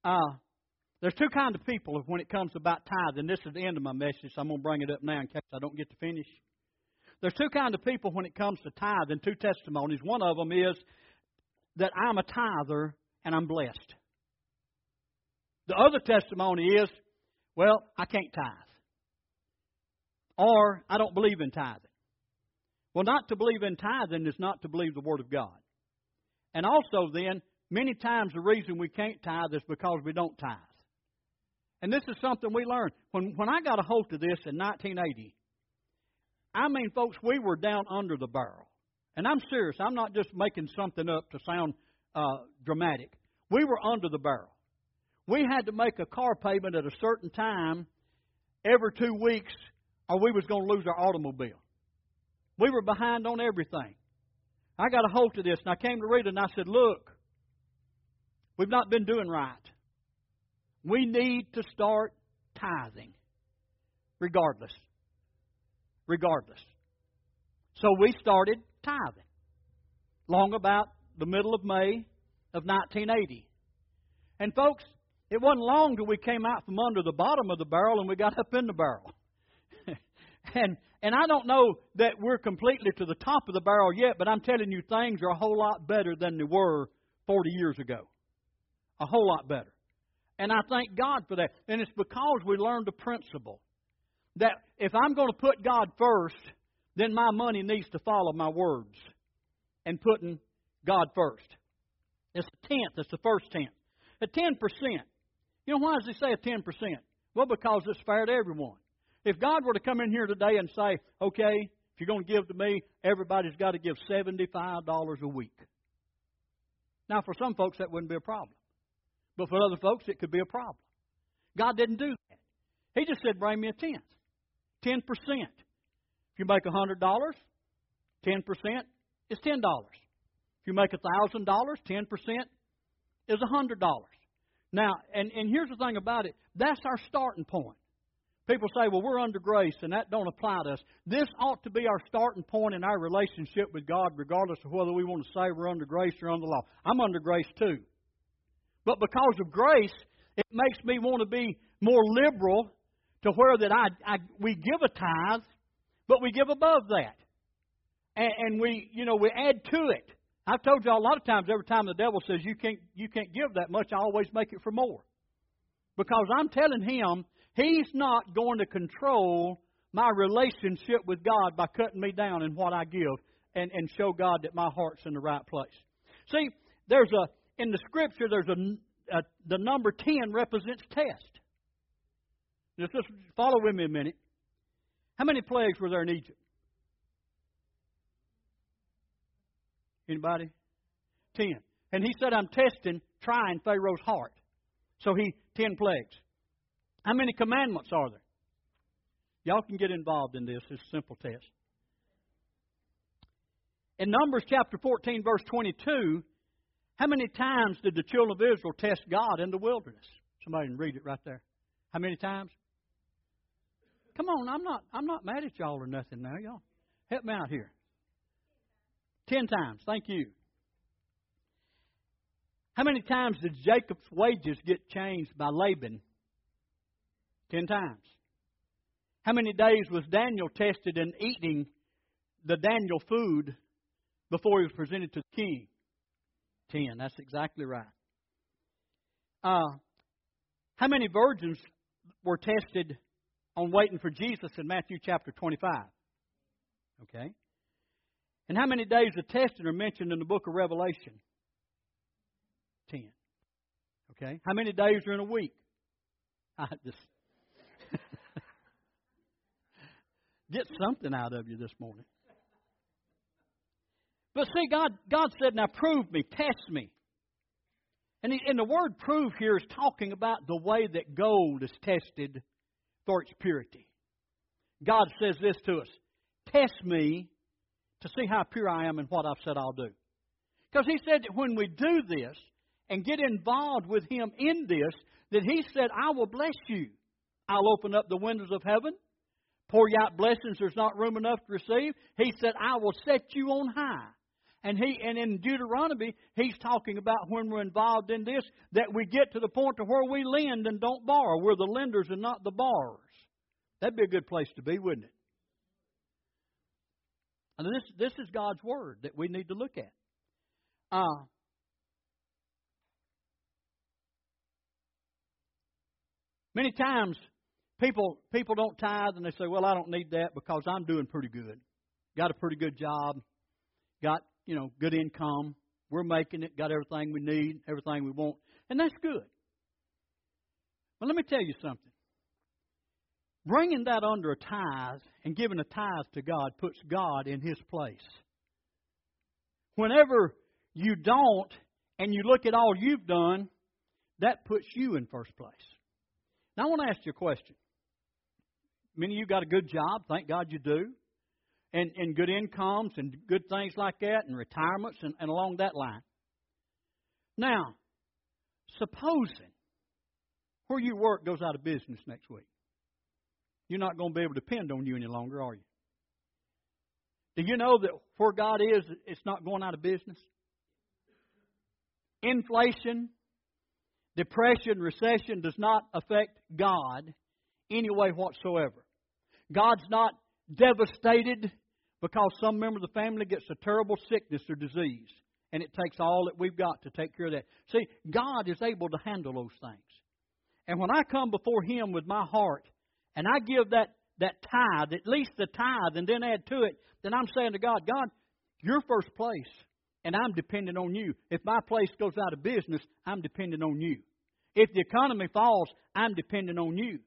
Uh, 0.03 0.37
there's 1.03 1.15
two 1.15 1.29
kinds 1.29 1.55
of 1.55 1.67
people 1.67 2.03
when 2.07 2.21
it 2.21 2.29
comes 2.29 2.53
about 2.57 2.81
tithing. 2.87 3.27
This 3.27 3.41
is 3.45 3.53
the 3.53 3.65
end 3.65 3.77
of 3.77 3.83
my 3.83 3.93
message, 3.93 4.33
so 4.35 4.41
I'm 4.41 4.49
going 4.49 4.61
to 4.61 4.63
bring 4.63 4.83
it 4.83 4.91
up 4.91 5.03
now 5.03 5.21
in 5.21 5.27
case 5.27 5.43
I 5.53 5.59
don't 5.59 5.77
get 5.77 5.91
to 5.91 5.97
finish. 5.97 6.27
There's 7.21 7.35
two 7.35 7.51
kinds 7.51 7.75
of 7.75 7.85
people 7.85 8.13
when 8.13 8.25
it 8.25 8.35
comes 8.35 8.59
to 8.63 8.71
tithing, 8.71 9.21
two 9.23 9.35
testimonies. 9.35 10.01
One 10.03 10.23
of 10.23 10.37
them 10.37 10.53
is 10.53 10.77
that 11.77 11.93
I'm 11.95 12.19
a 12.19 12.23
tither 12.23 12.95
and 13.25 13.35
I'm 13.35 13.47
blessed. 13.47 13.95
The 15.69 15.75
other 15.75 15.99
testimony 15.99 16.67
is, 16.67 16.89
well, 17.57 17.83
I 17.99 18.05
can't 18.05 18.33
tithe. 18.33 18.53
Or 20.39 20.85
I 20.89 20.99
don't 20.99 21.15
believe 21.15 21.41
in 21.41 21.51
tithing. 21.51 21.81
Well, 22.95 23.05
not 23.05 23.29
to 23.29 23.37
believe 23.37 23.63
in 23.63 23.77
tithing 23.77 24.27
is 24.27 24.37
not 24.39 24.63
to 24.63 24.69
believe 24.69 24.95
the 24.95 25.01
Word 25.01 25.21
of 25.21 25.31
God. 25.31 25.57
And 26.55 26.65
also, 26.65 27.11
then, 27.13 27.43
many 27.71 27.95
times 27.95 28.33
the 28.33 28.41
reason 28.41 28.79
we 28.79 28.89
can't 28.89 29.23
tithe 29.23 29.53
is 29.53 29.63
because 29.69 30.01
we 30.05 30.13
don't 30.13 30.37
tithe. 30.39 30.57
And 31.83 31.93
this 31.93 32.03
is 32.09 32.17
something 32.21 32.51
we 32.53 32.65
learned. 32.65 32.93
When, 33.11 33.35
when 33.37 33.49
I 33.49 33.61
got 33.61 33.79
a 33.79 33.83
hold 33.83 34.13
of 34.13 34.21
this 34.21 34.39
in 34.47 34.57
1980, 34.57 35.35
I 36.55 36.69
mean, 36.69 36.91
folks, 36.95 37.19
we 37.23 37.39
were 37.39 37.57
down 37.57 37.85
under 37.91 38.17
the 38.17 38.27
barrel. 38.27 38.69
And 39.17 39.27
I'm 39.27 39.41
serious. 39.51 39.77
I'm 39.79 39.95
not 39.95 40.15
just 40.15 40.29
making 40.35 40.69
something 40.75 41.09
up 41.09 41.31
to 41.31 41.39
sound 41.47 41.75
uh, 42.15 42.39
dramatic. 42.65 43.13
We 43.51 43.65
were 43.65 43.79
under 43.85 44.09
the 44.09 44.19
barrel. 44.19 44.56
We 45.27 45.47
had 45.51 45.67
to 45.67 45.73
make 45.73 45.99
a 45.99 46.07
car 46.07 46.37
payment 46.37 46.75
at 46.77 46.87
a 46.87 46.91
certain 47.01 47.31
time 47.31 47.87
every 48.65 48.93
two 48.93 49.15
weeks, 49.15 49.53
or 50.09 50.21
we 50.21 50.31
was 50.33 50.45
going 50.47 50.67
to 50.67 50.73
lose 50.75 50.87
our 50.87 50.99
automobile. 50.99 51.61
We 52.59 52.71
were 52.71 52.83
behind 52.83 53.27
on 53.27 53.41
everything. 53.41 53.95
I 54.79 54.89
got 54.89 55.05
a 55.05 55.13
hold 55.13 55.37
of 55.37 55.45
this, 55.45 55.59
and 55.65 55.73
I 55.73 55.77
came 55.77 56.01
to 56.01 56.07
read 56.07 56.27
it, 56.27 56.29
and 56.29 56.39
I 56.39 56.47
said, 56.55 56.69
"Look, 56.69 57.11
we've 58.57 58.69
not 58.69 58.91
been 58.91 59.05
doing 59.05 59.29
right. 59.29 59.55
We 60.85 61.07
need 61.07 61.53
to 61.55 61.63
start 61.73 62.13
tithing, 62.55 63.13
regardless. 64.21 64.73
Regardless. 66.07 66.61
So 67.81 67.89
we 67.99 68.13
started 68.21 68.59
tithing 68.85 69.25
long 70.29 70.55
about 70.55 70.89
the 71.19 71.27
middle 71.27 71.55
of 71.55 71.65
May 71.65 72.05
of 72.55 72.65
1980. 72.65 73.49
And 74.39 74.55
folks, 74.55 74.85
it 75.31 75.41
wasn't 75.41 75.61
long 75.61 75.97
till 75.97 76.07
we 76.07 76.17
came 76.17 76.47
out 76.47 76.65
from 76.65 76.79
under 76.79 77.03
the 77.03 77.13
bottom 77.13 77.51
of 77.51 77.59
the 77.59 77.65
barrel 77.65 78.01
and 78.01 78.09
we 78.09 78.17
got 78.17 78.39
up 78.39 78.55
in 78.55 78.67
the 78.67 78.73
barrel. 78.73 79.13
and 80.55 80.77
and 81.03 81.15
I 81.15 81.27
don't 81.27 81.47
know 81.47 81.75
that 81.97 82.15
we're 82.19 82.39
completely 82.39 82.91
to 82.97 83.05
the 83.05 83.15
top 83.15 83.49
of 83.49 83.55
the 83.55 83.61
barrel 83.61 83.93
yet, 83.95 84.17
but 84.19 84.29
I'm 84.29 84.41
telling 84.41 84.73
you 84.73 84.83
things 84.83 85.21
are 85.23 85.31
a 85.31 85.37
whole 85.37 85.57
lot 85.57 85.87
better 85.87 86.17
than 86.19 86.39
they 86.39 86.45
were 86.45 86.89
40 87.27 87.51
years 87.51 87.79
ago. 87.79 88.09
A 89.01 89.07
whole 89.07 89.29
lot 89.29 89.47
better. 89.47 89.73
And 90.39 90.51
I 90.51 90.61
thank 90.69 90.97
God 90.97 91.25
for 91.29 91.37
that. 91.37 91.51
And 91.69 91.81
it's 91.81 91.91
because 91.97 92.41
we 92.45 92.57
learned 92.57 92.89
a 92.89 92.93
principle 92.93 93.61
that 94.37 94.53
if 94.79 94.93
I'm 94.95 95.15
going 95.15 95.29
to 95.29 95.37
put 95.37 95.63
God 95.63 95.91
first, 95.99 96.37
then 96.97 97.13
my 97.13 97.31
money 97.31 97.63
needs 97.63 97.89
to 97.91 97.99
follow 98.01 98.33
my 98.33 98.49
words 98.49 98.95
and 99.85 100.01
putting 100.01 100.39
God 100.87 101.09
first. 101.15 101.47
It's 102.35 102.47
a 102.47 102.69
tenth. 102.69 102.95
It's 102.97 103.11
the 103.11 103.19
first 103.23 103.51
tenth. 103.51 103.71
A 104.23 104.27
ten 104.27 104.57
percent. 104.57 105.07
You 105.67 105.75
know 105.75 105.79
why 105.79 105.95
does 105.99 106.07
he 106.07 106.15
say 106.15 106.33
a 106.33 106.37
ten 106.37 106.63
percent? 106.63 106.99
Well, 107.35 107.47
because 107.47 107.83
it's 107.87 108.01
fair 108.07 108.25
to 108.25 108.33
everyone. 108.33 108.79
If 109.25 109.39
God 109.41 109.65
were 109.65 109.75
to 109.75 109.81
come 109.81 110.01
in 110.01 110.11
here 110.11 110.27
today 110.27 110.57
and 110.59 110.71
say, 110.71 110.99
"Okay, 111.21 111.53
if 111.53 112.01
you're 112.01 112.07
going 112.07 112.25
to 112.25 112.33
give 112.33 112.47
to 112.49 112.55
me, 112.55 112.83
everybody's 113.03 113.57
got 113.57 113.73
to 113.73 113.79
give 113.79 113.97
seventy-five 114.09 114.87
dollars 114.87 115.19
a 115.23 115.29
week," 115.29 115.53
now 117.09 117.21
for 117.23 117.35
some 117.35 117.55
folks 117.55 117.79
that 117.79 117.91
wouldn't 117.91 118.09
be 118.09 118.17
a 118.17 118.21
problem, 118.21 118.55
but 119.37 119.49
for 119.49 119.61
other 119.61 119.77
folks 119.77 120.05
it 120.07 120.19
could 120.21 120.31
be 120.31 120.41
a 120.41 120.47
problem. 120.47 120.77
God 121.59 121.77
didn't 121.77 121.97
do 121.97 122.11
that. 122.11 122.39
He 122.95 123.05
just 123.05 123.21
said, 123.23 123.39
"Bring 123.39 123.61
me 123.61 123.69
a 123.69 123.73
tenth, 123.73 124.05
ten 124.83 125.03
percent." 125.03 125.53
If 126.33 126.41
you 126.41 126.45
make 126.45 126.67
a 126.67 126.71
hundred 126.71 127.01
dollars, 127.01 127.35
ten 128.25 128.43
percent 128.43 128.87
is 129.31 129.39
ten 129.43 129.61
dollars. 129.61 129.97
If 130.61 130.69
you 130.69 130.75
make 130.75 130.93
a 130.93 130.99
thousand 130.99 131.45
dollars, 131.45 131.79
ten 131.87 132.07
percent 132.07 132.49
is 133.27 133.41
a 133.43 133.47
hundred 133.47 133.81
dollars. 133.81 134.11
Now, 134.77 134.97
and, 135.15 135.33
and 135.33 135.49
here's 135.49 135.71
the 135.71 135.77
thing 135.77 135.97
about 135.97 136.27
it, 136.27 136.37
that's 136.55 136.83
our 136.85 136.99
starting 137.09 137.47
point. 137.47 137.79
People 138.47 138.69
say, 138.69 138.89
well, 138.93 139.01
we're 139.01 139.19
under 139.19 139.39
grace, 139.41 139.75
and 139.81 139.95
that 139.95 140.11
don't 140.11 140.27
apply 140.29 140.65
to 140.65 140.73
us. 140.75 140.81
This 141.07 141.27
ought 141.41 141.63
to 141.63 141.71
be 141.71 141.87
our 141.89 141.99
starting 142.07 142.43
point 142.43 142.75
in 142.75 142.85
our 142.85 142.99
relationship 142.99 143.73
with 143.73 143.87
God, 143.87 144.13
regardless 144.17 144.59
of 144.67 144.71
whether 144.71 144.93
we 144.93 145.03
want 145.03 145.25
to 145.25 145.29
say 145.33 145.51
we're 145.51 145.71
under 145.71 145.87
grace 145.87 146.13
or 146.23 146.31
under 146.31 146.47
law. 146.47 146.61
I'm 146.85 147.01
under 147.01 147.19
grace 147.19 147.47
too. 147.59 147.79
But 148.85 149.01
because 149.01 149.41
of 149.41 149.51
grace, 149.51 149.95
it 150.37 150.47
makes 150.53 150.85
me 150.85 150.99
want 150.99 151.21
to 151.21 151.27
be 151.27 151.57
more 151.81 152.03
liberal 152.05 152.71
to 153.23 153.31
where 153.31 153.57
that 153.57 153.73
I, 153.73 153.87
I 154.07 154.19
we 154.39 154.55
give 154.57 154.83
a 154.85 154.89
tithe, 154.89 155.41
but 156.07 156.21
we 156.21 156.33
give 156.33 156.51
above 156.51 156.83
that. 156.91 157.17
And, 158.15 158.33
and 158.39 158.61
we, 158.61 158.91
you 158.93 159.07
know, 159.07 159.17
we 159.17 159.31
add 159.35 159.65
to 159.73 159.89
it. 159.89 160.05
I've 160.47 160.63
told 160.63 160.85
you 160.85 160.93
a 160.93 160.99
lot 160.99 161.17
of 161.17 161.25
times, 161.25 161.49
every 161.51 161.65
time 161.65 161.87
the 161.87 161.95
devil 161.95 162.23
says 162.27 162.39
you 162.43 162.55
can't, 162.55 162.79
you 162.95 163.09
can't 163.09 163.33
give 163.33 163.55
that 163.55 163.69
much, 163.69 163.89
I 163.93 163.97
always 163.97 164.29
make 164.33 164.53
it 164.53 164.61
for 164.63 164.71
more. 164.71 165.01
Because 165.97 166.27
I'm 166.39 166.49
telling 166.49 166.83
him 166.83 167.25
he's 167.55 167.89
not 167.95 168.35
going 168.35 168.59
to 168.59 168.67
control 168.67 169.61
my 169.93 170.11
relationship 170.15 171.01
with 171.07 171.25
God 171.25 171.57
by 171.57 171.67
cutting 171.67 172.01
me 172.01 172.13
down 172.13 172.43
in 172.43 172.55
what 172.55 172.73
I 172.73 172.85
give 172.85 173.17
and, 173.55 173.71
and 173.73 173.91
show 173.97 174.13
God 174.13 174.41
that 174.43 174.55
my 174.55 174.69
heart's 174.75 175.05
in 175.07 175.15
the 175.15 175.21
right 175.21 175.45
place. 175.47 175.71
See, 176.31 176.51
there's 176.89 177.11
a 177.13 177.29
in 177.61 177.71
the 177.71 177.79
scripture 177.89 178.27
there's 178.29 178.49
a, 178.49 179.17
a 179.17 179.23
the 179.47 179.59
number 179.59 179.91
ten 179.91 180.33
represents 180.33 180.83
test. 180.91 181.41
Just, 182.79 182.93
just 182.93 183.09
follow 183.37 183.63
with 183.63 183.75
me 183.75 183.85
a 183.85 183.89
minute. 183.89 184.17
How 185.19 185.25
many 185.25 185.41
plagues 185.41 185.81
were 185.81 185.89
there 185.89 186.03
in 186.03 186.11
Egypt? 186.11 186.39
Anybody? 190.09 190.51
Ten. 191.35 191.61
And 191.93 192.05
he 192.05 192.13
said, 192.21 192.33
I'm 192.33 192.49
testing, 192.49 193.01
trying 193.23 193.61
Pharaoh's 193.65 194.01
heart. 194.05 194.33
So 195.01 195.15
he, 195.15 195.35
ten 195.57 195.77
plagues. 195.77 196.15
How 197.05 197.15
many 197.15 197.33
commandments 197.33 197.91
are 197.93 198.11
there? 198.11 198.21
Y'all 199.45 199.63
can 199.63 199.77
get 199.77 199.91
involved 199.91 200.35
in 200.35 200.45
this. 200.45 200.61
It's 200.71 200.83
a 200.83 200.91
simple 200.91 201.17
test. 201.23 201.45
In 203.99 204.11
Numbers 204.11 204.43
chapter 204.49 204.77
14, 204.79 205.23
verse 205.23 205.43
22, 205.49 206.23
how 206.97 207.07
many 207.07 207.29
times 207.29 207.79
did 207.83 207.95
the 207.95 208.03
children 208.03 208.33
of 208.33 208.41
Israel 208.41 208.73
test 208.77 209.03
God 209.11 209.41
in 209.41 209.51
the 209.51 209.59
wilderness? 209.59 210.05
Somebody 210.45 210.69
can 210.69 210.77
read 210.77 210.97
it 210.97 211.05
right 211.05 211.21
there. 211.25 211.43
How 211.93 212.01
many 212.01 212.17
times? 212.17 212.51
Come 214.17 214.27
on, 214.29 214.49
I'm 214.49 214.63
not 214.63 214.83
I'm 214.93 215.07
not 215.07 215.25
mad 215.25 215.45
at 215.45 215.59
y'all 215.59 215.81
or 215.81 215.87
nothing 215.87 216.23
now, 216.23 216.37
y'all. 216.43 216.63
Help 217.11 217.25
me 217.25 217.35
out 217.35 217.51
here. 217.51 217.71
Ten 219.29 219.47
times. 219.47 219.81
Thank 219.85 220.05
you. 220.09 220.27
How 222.75 222.85
many 222.85 223.01
times 223.01 223.39
did 223.41 223.55
Jacob's 223.65 224.07
wages 224.13 224.59
get 224.67 224.89
changed 224.89 225.37
by 225.37 225.49
Laban? 225.49 226.01
Ten 227.51 227.67
times. 227.67 228.03
How 229.23 229.33
many 229.33 229.53
days 229.53 229.87
was 229.91 230.05
Daniel 230.11 230.49
tested 230.49 230.99
in 230.99 231.13
eating 231.21 231.67
the 232.45 232.57
Daniel 232.57 233.01
food 233.09 233.57
before 234.31 234.61
he 234.61 234.67
was 234.67 234.73
presented 234.77 235.13
to 235.15 235.21
the 235.21 235.43
king? 235.43 235.67
Ten. 236.71 236.99
That's 236.99 237.19
exactly 237.19 237.65
right. 237.65 237.87
Uh, 239.43 239.79
how 240.77 240.89
many 240.89 241.09
virgins 241.09 241.59
were 242.25 242.37
tested 242.37 242.99
on 243.57 243.71
waiting 243.71 243.99
for 243.99 244.11
Jesus 244.11 244.51
in 244.59 244.67
Matthew 244.67 244.99
chapter 245.03 245.33
25? 245.33 245.71
Okay. 247.03 247.31
And 248.49 248.57
how 248.57 248.67
many 248.67 248.85
days 248.85 249.13
of 249.19 249.27
testing 249.29 249.67
are 249.67 249.73
mentioned 249.73 250.13
in 250.13 250.19
the 250.19 250.25
book 250.25 250.47
of 250.47 250.55
Revelation? 250.55 251.15
Ten. 252.91 253.09
Okay? 254.13 254.41
How 254.47 254.55
many 254.55 254.73
days 254.73 255.03
are 255.07 255.13
in 255.13 255.21
a 255.21 255.25
week? 255.25 255.53
I 256.59 256.69
just 256.85 256.99
get 260.53 260.67
something 260.81 261.13
out 261.13 261.33
of 261.33 261.49
you 261.49 261.57
this 261.57 261.73
morning. 261.81 262.05
But 264.35 264.47
see, 264.47 264.69
God, 264.71 264.91
God 265.11 265.29
said, 265.43 265.55
"Now 265.55 265.67
prove 265.67 266.11
me, 266.13 266.23
test 266.23 266.71
me." 266.71 266.91
And, 268.23 268.33
he, 268.33 268.41
and 268.47 268.59
the 268.59 268.65
word 268.65 268.99
"prove" 268.99 269.33
here 269.39 269.57
is 269.57 269.65
talking 269.75 270.13
about 270.13 270.47
the 270.47 270.57
way 270.57 270.87
that 270.87 271.15
gold 271.15 271.63
is 271.63 271.73
tested 271.83 272.43
for 273.07 273.23
its 273.23 273.33
purity. 273.41 273.87
God 274.85 275.11
says 275.21 275.37
this 275.41 275.57
to 275.65 275.79
us: 275.79 275.89
"Test 276.53 276.75
me 276.85 277.31
to 278.03 278.09
see 278.17 278.27
how 278.27 278.43
pure 278.45 278.69
I 278.69 278.87
am 278.87 278.99
and 278.99 279.09
what 279.09 279.27
I've 279.27 279.43
said 279.45 279.57
I'll 279.57 279.73
do. 279.73 279.91
Because 280.71 280.87
he 280.87 280.99
said 280.99 281.23
that 281.23 281.35
when 281.35 281.55
we 281.55 281.67
do 281.69 282.03
this 282.09 282.37
and 282.91 283.05
get 283.05 283.19
involved 283.21 283.87
with 283.87 284.05
him 284.11 284.31
in 284.39 284.67
this, 284.69 284.95
that 285.33 285.43
he 285.43 285.65
said, 285.75 285.89
I 285.97 286.11
will 286.11 286.27
bless 286.27 286.55
you. 286.69 286.89
I'll 287.49 287.73
open 287.73 287.95
up 287.95 288.09
the 288.09 288.17
windows 288.17 288.51
of 288.53 288.63
heaven, 288.65 288.93
pour 289.69 289.89
you 289.89 289.97
out 290.01 290.17
blessings 290.17 290.59
there's 290.59 290.77
not 290.77 290.99
room 290.99 291.17
enough 291.17 291.39
to 291.47 291.53
receive. 291.53 291.95
He 292.17 292.33
said, 292.41 292.53
I 292.61 292.77
will 292.77 292.93
set 293.05 293.23
you 293.35 293.49
on 293.49 293.73
high. 293.75 294.09
And 294.65 294.77
he 294.77 294.99
and 295.01 295.17
in 295.17 295.39
Deuteronomy, 295.39 296.15
he's 296.35 296.59
talking 296.61 296.99
about 296.99 297.29
when 297.29 297.49
we're 297.49 297.61
involved 297.61 298.11
in 298.11 298.25
this, 298.25 298.43
that 298.73 298.93
we 298.93 299.07
get 299.07 299.33
to 299.33 299.41
the 299.41 299.49
point 299.49 299.77
to 299.77 299.85
where 299.85 300.05
we 300.11 300.25
lend 300.25 300.67
and 300.67 300.81
don't 300.81 301.07
borrow. 301.07 301.39
We're 301.41 301.55
the 301.55 301.71
lenders 301.73 302.09
and 302.11 302.21
not 302.21 302.43
the 302.43 302.51
borrowers. 302.51 302.99
That'd 303.81 303.97
be 303.97 304.03
a 304.03 304.09
good 304.09 304.27
place 304.27 304.49
to 304.57 304.63
be, 304.63 304.81
wouldn't 304.81 305.05
it? 305.05 305.13
And 307.59 307.67
this, 307.67 307.83
this 307.99 308.13
is 308.19 308.29
God's 308.33 308.63
Word 308.63 308.99
that 309.03 309.17
we 309.17 309.29
need 309.29 309.49
to 309.49 309.55
look 309.55 309.79
at. 309.79 309.91
Uh, 310.93 311.25
many 316.55 316.71
times 316.73 317.17
people 317.81 318.19
people 318.33 318.55
don't 318.55 318.77
tithe 318.79 319.17
and 319.17 319.25
they 319.25 319.33
say, 319.33 319.47
Well, 319.49 319.65
I 319.65 319.75
don't 319.75 319.89
need 319.89 320.11
that 320.13 320.35
because 320.35 320.63
I'm 320.69 320.85
doing 320.85 321.07
pretty 321.07 321.29
good. 321.29 321.59
Got 322.17 322.31
a 322.31 322.35
pretty 322.35 322.57
good 322.57 322.79
job, 322.79 323.21
got, 324.03 324.23
you 324.47 324.55
know, 324.55 324.71
good 324.81 324.95
income, 324.95 325.55
we're 325.91 326.05
making 326.05 326.43
it, 326.43 326.57
got 326.57 326.71
everything 326.71 327.13
we 327.13 327.21
need, 327.21 327.61
everything 327.69 328.05
we 328.05 328.11
want. 328.11 328.37
And 328.71 328.81
that's 328.81 328.95
good. 329.03 329.25
But 330.99 331.07
let 331.07 331.17
me 331.17 331.23
tell 331.23 331.43
you 331.43 331.55
something. 331.61 331.91
Bringing 333.47 333.85
that 333.85 334.03
under 334.03 334.33
a 334.33 334.37
tithe 334.37 335.01
and 335.25 335.37
giving 335.37 335.61
a 335.61 335.65
tithe 335.65 336.07
to 336.15 336.23
God 336.23 336.51
puts 336.59 336.79
God 336.91 337.29
in 337.29 337.41
His 337.41 337.59
place. 337.71 337.95
Whenever 339.77 340.35
you 340.75 340.97
don't 340.97 341.53
and 341.99 342.13
you 342.13 342.23
look 342.25 342.45
at 342.45 342.55
all 342.55 342.75
you've 342.77 343.07
done, 343.07 343.49
that 344.19 344.45
puts 344.47 344.67
you 344.75 344.97
in 344.97 345.07
first 345.07 345.35
place. 345.37 345.53
Now, 346.57 346.65
I 346.65 346.67
want 346.67 346.83
to 346.83 346.89
ask 346.89 347.07
you 347.07 347.11
a 347.11 347.15
question. 347.15 347.55
Many 348.97 349.15
of 349.15 349.19
you 349.19 349.27
got 349.27 349.45
a 349.45 349.47
good 349.47 349.69
job, 349.69 350.03
thank 350.09 350.27
God 350.27 350.47
you 350.51 350.59
do, 350.59 350.87
and, 351.73 351.91
and 351.97 352.17
good 352.17 352.31
incomes 352.31 352.93
and 352.97 353.15
good 353.29 353.49
things 353.49 353.75
like 353.77 354.01
that, 354.01 354.25
and 354.27 354.37
retirements 354.37 354.99
and, 355.03 355.15
and 355.21 355.31
along 355.31 355.57
that 355.59 355.77
line. 355.77 356.01
Now, 357.37 357.75
supposing 358.79 359.53
where 360.67 360.81
you 360.81 360.97
work 360.97 361.25
goes 361.25 361.43
out 361.43 361.55
of 361.55 361.63
business 361.63 362.01
next 362.07 362.29
week 362.29 362.47
you're 363.69 363.79
not 363.79 363.97
going 363.97 364.13
to 364.13 364.15
be 364.15 364.23
able 364.23 364.35
to 364.35 364.41
depend 364.41 364.73
on 364.73 364.87
you 364.87 364.97
any 364.97 365.07
longer, 365.07 365.43
are 365.43 365.55
you? 365.55 365.61
Do 367.37 367.43
you 367.45 367.57
know 367.57 367.79
that 367.83 367.91
where 368.17 368.33
God 368.33 368.61
is, 368.63 368.85
it's 369.07 369.21
not 369.27 369.45
going 369.45 369.63
out 369.63 369.75
of 369.75 369.83
business? 369.83 370.19
Inflation, 372.23 373.11
depression, 374.17 374.79
recession 374.79 375.43
does 375.43 375.55
not 375.59 375.83
affect 375.93 376.39
God 376.57 377.13
any 377.71 377.91
way 377.91 378.11
whatsoever. 378.11 378.85
God's 379.53 379.85
not 379.91 380.15
devastated 380.55 381.51
because 382.01 382.31
some 382.41 382.59
member 382.59 382.79
of 382.79 382.83
the 382.83 383.01
family 383.01 383.27
gets 383.27 383.45
a 383.51 383.65
terrible 383.65 383.97
sickness 384.09 384.43
or 384.49 384.55
disease, 384.55 385.09
and 385.53 385.63
it 385.63 385.71
takes 385.83 385.99
all 386.01 386.27
that 386.27 386.39
we've 386.39 386.57
got 386.57 386.81
to 386.83 386.91
take 386.91 387.17
care 387.17 387.27
of 387.27 387.33
that. 387.33 387.45
See, 387.73 387.87
God 388.11 388.49
is 388.49 388.61
able 388.63 388.89
to 388.89 388.99
handle 389.05 389.35
those 389.35 389.59
things. 389.61 389.83
And 390.69 390.81
when 390.81 390.91
I 390.91 391.03
come 391.11 391.31
before 391.31 391.63
Him 391.63 391.93
with 391.93 392.07
my 392.07 392.25
heart 392.25 392.65
and 393.17 393.27
I 393.27 393.41
give 393.41 393.71
that 393.71 393.89
that 394.19 394.37
tithe, 394.43 394.93
at 394.93 395.07
least 395.07 395.31
the 395.37 395.47
tithe, 395.47 395.97
and 395.97 396.07
then 396.07 396.23
add 396.23 396.47
to 396.47 396.63
it, 396.63 396.77
then 397.03 397.13
I'm 397.13 397.27
saying 397.37 397.53
to 397.53 397.59
God, 397.59 397.87
God, 397.87 398.09
you're 398.63 398.81
first 398.89 399.15
place, 399.17 399.51
and 400.05 400.17
I'm 400.17 400.33
dependent 400.33 400.79
on 400.79 400.95
you. 400.95 401.15
If 401.31 401.43
my 401.45 401.59
place 401.69 401.91
goes 402.01 402.15
out 402.19 402.33
of 402.33 402.43
business, 402.43 402.81
I'm 403.05 403.21
dependent 403.21 403.63
on 403.63 403.81
you. 403.81 403.99
If 404.55 404.73
the 404.73 404.81
economy 404.81 405.29
falls, 405.33 405.69
I'm 405.95 406.15
dependent 406.15 406.59
on 406.59 406.79
you. 406.79 407.01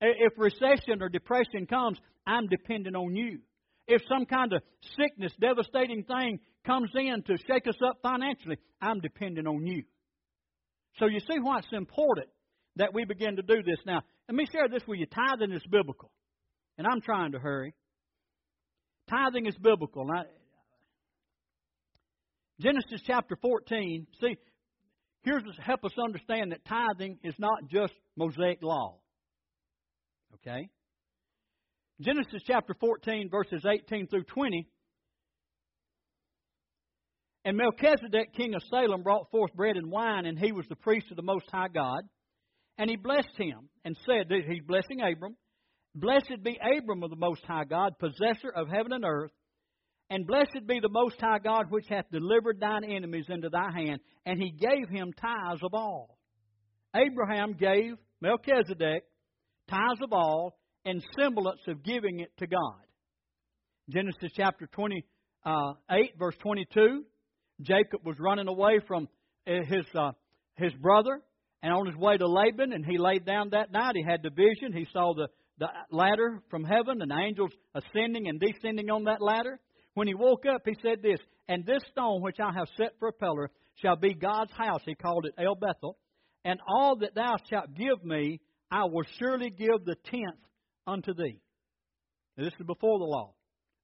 If 0.00 0.32
recession 0.36 1.02
or 1.02 1.08
depression 1.08 1.66
comes, 1.68 1.98
I'm 2.26 2.48
dependent 2.48 2.96
on 2.96 3.14
you. 3.14 3.40
If 3.86 4.02
some 4.08 4.26
kind 4.26 4.52
of 4.52 4.62
sickness, 4.96 5.32
devastating 5.40 6.04
thing 6.04 6.40
comes 6.66 6.90
in 6.94 7.22
to 7.26 7.36
shake 7.46 7.68
us 7.68 7.78
up 7.86 7.98
financially, 8.02 8.56
I'm 8.80 9.00
dependent 9.00 9.46
on 9.46 9.66
you. 9.66 9.84
So 10.98 11.06
you 11.06 11.20
see 11.20 11.38
why 11.40 11.58
it's 11.58 11.68
important 11.72 12.26
that 12.76 12.94
we 12.94 13.04
begin 13.04 13.36
to 13.36 13.42
do 13.42 13.62
this. 13.62 13.78
Now, 13.86 14.00
let 14.28 14.34
me 14.34 14.46
share 14.50 14.68
this 14.68 14.82
with 14.86 14.98
you. 14.98 15.06
Tithing 15.06 15.52
is 15.52 15.62
biblical. 15.70 16.10
And 16.78 16.86
I'm 16.86 17.00
trying 17.00 17.32
to 17.32 17.38
hurry. 17.38 17.74
Tithing 19.08 19.46
is 19.46 19.56
biblical. 19.56 20.08
Genesis 22.60 23.00
chapter 23.06 23.36
14. 23.40 24.06
See, 24.20 24.36
here's 25.22 25.42
to 25.42 25.62
help 25.62 25.84
us 25.84 25.92
understand 26.02 26.52
that 26.52 26.64
tithing 26.64 27.18
is 27.24 27.34
not 27.38 27.58
just 27.70 27.92
Mosaic 28.16 28.62
law. 28.62 28.98
Okay? 30.34 30.68
Genesis 32.00 32.42
chapter 32.46 32.74
14, 32.80 33.28
verses 33.30 33.64
18 33.66 34.06
through 34.06 34.24
20. 34.24 34.66
And 37.44 37.56
Melchizedek, 37.56 38.34
king 38.34 38.54
of 38.54 38.62
Salem, 38.70 39.02
brought 39.02 39.30
forth 39.30 39.52
bread 39.54 39.76
and 39.76 39.90
wine, 39.90 40.26
and 40.26 40.38
he 40.38 40.52
was 40.52 40.66
the 40.68 40.76
priest 40.76 41.06
of 41.10 41.16
the 41.16 41.22
Most 41.22 41.46
High 41.50 41.68
God. 41.68 42.02
And 42.80 42.88
he 42.88 42.96
blessed 42.96 43.36
him 43.36 43.68
and 43.84 43.94
said, 44.06 44.32
He's 44.48 44.62
blessing 44.66 45.02
Abram. 45.02 45.36
Blessed 45.94 46.42
be 46.42 46.58
Abram 46.78 47.02
of 47.02 47.10
the 47.10 47.16
Most 47.16 47.44
High 47.46 47.64
God, 47.64 47.98
possessor 47.98 48.48
of 48.56 48.68
heaven 48.68 48.94
and 48.94 49.04
earth. 49.04 49.32
And 50.08 50.26
blessed 50.26 50.66
be 50.66 50.80
the 50.80 50.88
Most 50.88 51.16
High 51.20 51.40
God, 51.44 51.66
which 51.68 51.84
hath 51.90 52.10
delivered 52.10 52.58
thine 52.58 52.84
enemies 52.84 53.26
into 53.28 53.50
thy 53.50 53.70
hand. 53.70 54.00
And 54.24 54.40
he 54.42 54.50
gave 54.50 54.88
him 54.88 55.12
tithes 55.12 55.60
of 55.62 55.74
all. 55.74 56.16
Abraham 56.96 57.52
gave 57.52 57.96
Melchizedek 58.22 59.04
tithes 59.68 60.00
of 60.02 60.14
all 60.14 60.58
and 60.86 61.04
semblance 61.20 61.60
of 61.68 61.84
giving 61.84 62.20
it 62.20 62.32
to 62.38 62.46
God. 62.46 62.80
Genesis 63.90 64.32
chapter 64.34 64.66
28, 64.72 65.04
uh, 65.44 65.72
verse 66.18 66.36
22. 66.40 67.04
Jacob 67.60 68.06
was 68.06 68.16
running 68.18 68.48
away 68.48 68.80
from 68.88 69.06
uh, 69.46 69.52
his, 69.68 69.84
uh, 69.94 70.12
his 70.56 70.72
brother 70.80 71.20
and 71.62 71.72
on 71.72 71.86
his 71.86 71.96
way 71.96 72.16
to 72.16 72.26
Laban, 72.26 72.72
and 72.72 72.84
he 72.84 72.98
laid 72.98 73.24
down 73.24 73.50
that 73.50 73.72
night. 73.72 73.96
He 73.96 74.02
had 74.02 74.22
the 74.22 74.30
vision. 74.30 74.72
He 74.72 74.86
saw 74.92 75.14
the, 75.14 75.28
the 75.58 75.68
ladder 75.90 76.42
from 76.50 76.64
heaven 76.64 77.02
and 77.02 77.12
angels 77.12 77.50
ascending 77.74 78.28
and 78.28 78.40
descending 78.40 78.90
on 78.90 79.04
that 79.04 79.20
ladder. 79.20 79.60
When 79.94 80.08
he 80.08 80.14
woke 80.14 80.44
up, 80.46 80.62
he 80.64 80.74
said 80.82 81.02
this, 81.02 81.18
And 81.48 81.66
this 81.66 81.82
stone 81.90 82.22
which 82.22 82.38
I 82.40 82.52
have 82.52 82.68
set 82.76 82.92
for 82.98 83.08
a 83.08 83.12
pillar 83.12 83.50
shall 83.76 83.96
be 83.96 84.14
God's 84.14 84.52
house. 84.52 84.80
He 84.86 84.94
called 84.94 85.26
it 85.26 85.34
El 85.42 85.54
Bethel. 85.54 85.98
And 86.44 86.58
all 86.66 86.96
that 86.96 87.14
thou 87.14 87.36
shalt 87.50 87.74
give 87.74 88.02
me, 88.02 88.40
I 88.70 88.84
will 88.84 89.04
surely 89.18 89.50
give 89.50 89.84
the 89.84 89.96
tenth 90.04 90.40
unto 90.86 91.12
thee. 91.12 91.40
Now, 92.36 92.44
this 92.44 92.54
is 92.58 92.66
before 92.66 92.98
the 92.98 93.04
law. 93.04 93.34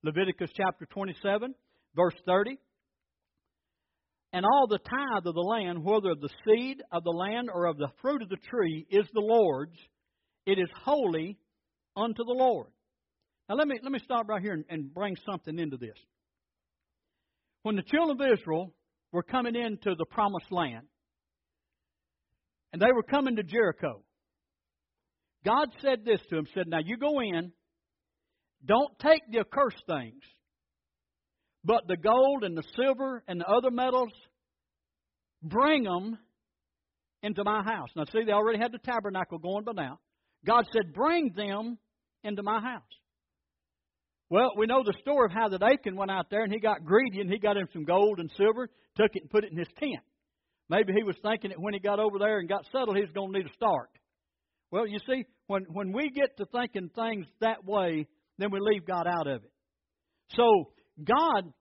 Leviticus 0.02 0.50
chapter 0.56 0.86
27, 0.86 1.54
verse 1.94 2.14
30. 2.24 2.58
And 4.36 4.44
all 4.44 4.66
the 4.66 4.76
tithe 4.76 5.26
of 5.26 5.34
the 5.34 5.40
land, 5.40 5.82
whether 5.82 6.10
of 6.10 6.20
the 6.20 6.28
seed 6.44 6.82
of 6.92 7.04
the 7.04 7.10
land 7.10 7.48
or 7.50 7.64
of 7.64 7.78
the 7.78 7.88
fruit 8.02 8.20
of 8.20 8.28
the 8.28 8.36
tree, 8.36 8.86
is 8.90 9.06
the 9.14 9.20
Lord's. 9.22 9.78
It 10.44 10.58
is 10.58 10.68
holy 10.84 11.38
unto 11.96 12.22
the 12.22 12.34
Lord. 12.34 12.66
Now 13.48 13.54
let 13.54 13.66
me 13.66 13.78
let 13.82 13.90
me 13.90 13.98
stop 14.04 14.28
right 14.28 14.42
here 14.42 14.52
and, 14.52 14.66
and 14.68 14.92
bring 14.92 15.16
something 15.24 15.58
into 15.58 15.78
this. 15.78 15.96
When 17.62 17.76
the 17.76 17.82
children 17.82 18.20
of 18.20 18.38
Israel 18.38 18.74
were 19.10 19.22
coming 19.22 19.56
into 19.56 19.94
the 19.96 20.04
promised 20.04 20.52
land, 20.52 20.86
and 22.74 22.82
they 22.82 22.92
were 22.92 23.04
coming 23.04 23.36
to 23.36 23.42
Jericho, 23.42 24.02
God 25.46 25.68
said 25.80 26.04
this 26.04 26.20
to 26.28 26.36
them, 26.36 26.46
said, 26.52 26.68
Now 26.68 26.80
you 26.84 26.98
go 26.98 27.20
in, 27.20 27.52
don't 28.62 28.98
take 28.98 29.22
the 29.30 29.40
accursed 29.40 29.82
things, 29.86 30.20
but 31.66 31.88
the 31.88 31.96
gold 31.96 32.44
and 32.44 32.56
the 32.56 32.62
silver 32.76 33.24
and 33.26 33.40
the 33.40 33.46
other 33.46 33.72
metals, 33.72 34.12
bring 35.42 35.82
them 35.82 36.16
into 37.22 37.42
my 37.44 37.62
house. 37.64 37.88
Now 37.96 38.04
see, 38.04 38.24
they 38.24 38.32
already 38.32 38.60
had 38.60 38.70
the 38.70 38.78
tabernacle 38.78 39.38
going 39.38 39.64
by 39.64 39.72
now. 39.72 39.98
God 40.46 40.64
said, 40.72 40.94
Bring 40.94 41.32
them 41.36 41.76
into 42.22 42.44
my 42.44 42.60
house. 42.60 42.82
Well, 44.30 44.52
we 44.56 44.66
know 44.66 44.82
the 44.84 44.94
story 45.00 45.26
of 45.26 45.32
how 45.32 45.48
that 45.48 45.62
Achan 45.62 45.96
went 45.96 46.10
out 46.10 46.30
there 46.30 46.44
and 46.44 46.52
he 46.52 46.60
got 46.60 46.84
greedy 46.84 47.20
and 47.20 47.30
he 47.30 47.38
got 47.38 47.56
him 47.56 47.66
some 47.72 47.84
gold 47.84 48.20
and 48.20 48.30
silver, 48.36 48.68
took 48.96 49.10
it 49.14 49.22
and 49.22 49.30
put 49.30 49.44
it 49.44 49.50
in 49.50 49.58
his 49.58 49.68
tent. 49.78 50.02
Maybe 50.68 50.92
he 50.92 51.02
was 51.02 51.16
thinking 51.22 51.50
that 51.50 51.60
when 51.60 51.74
he 51.74 51.80
got 51.80 51.98
over 51.98 52.18
there 52.18 52.38
and 52.38 52.48
got 52.48 52.64
settled, 52.72 52.96
he 52.96 53.02
was 53.02 53.12
going 53.12 53.32
to 53.32 53.38
need 53.38 53.46
a 53.46 53.52
start. 53.54 53.90
Well, 54.70 54.86
you 54.86 54.98
see, 55.08 55.24
when, 55.46 55.64
when 55.72 55.92
we 55.92 56.10
get 56.10 56.36
to 56.38 56.46
thinking 56.46 56.90
things 56.94 57.26
that 57.40 57.64
way, 57.64 58.06
then 58.38 58.50
we 58.50 58.58
leave 58.60 58.84
God 58.84 59.06
out 59.06 59.28
of 59.28 59.44
it. 59.44 59.50
So, 60.34 60.72
God, 61.02 61.52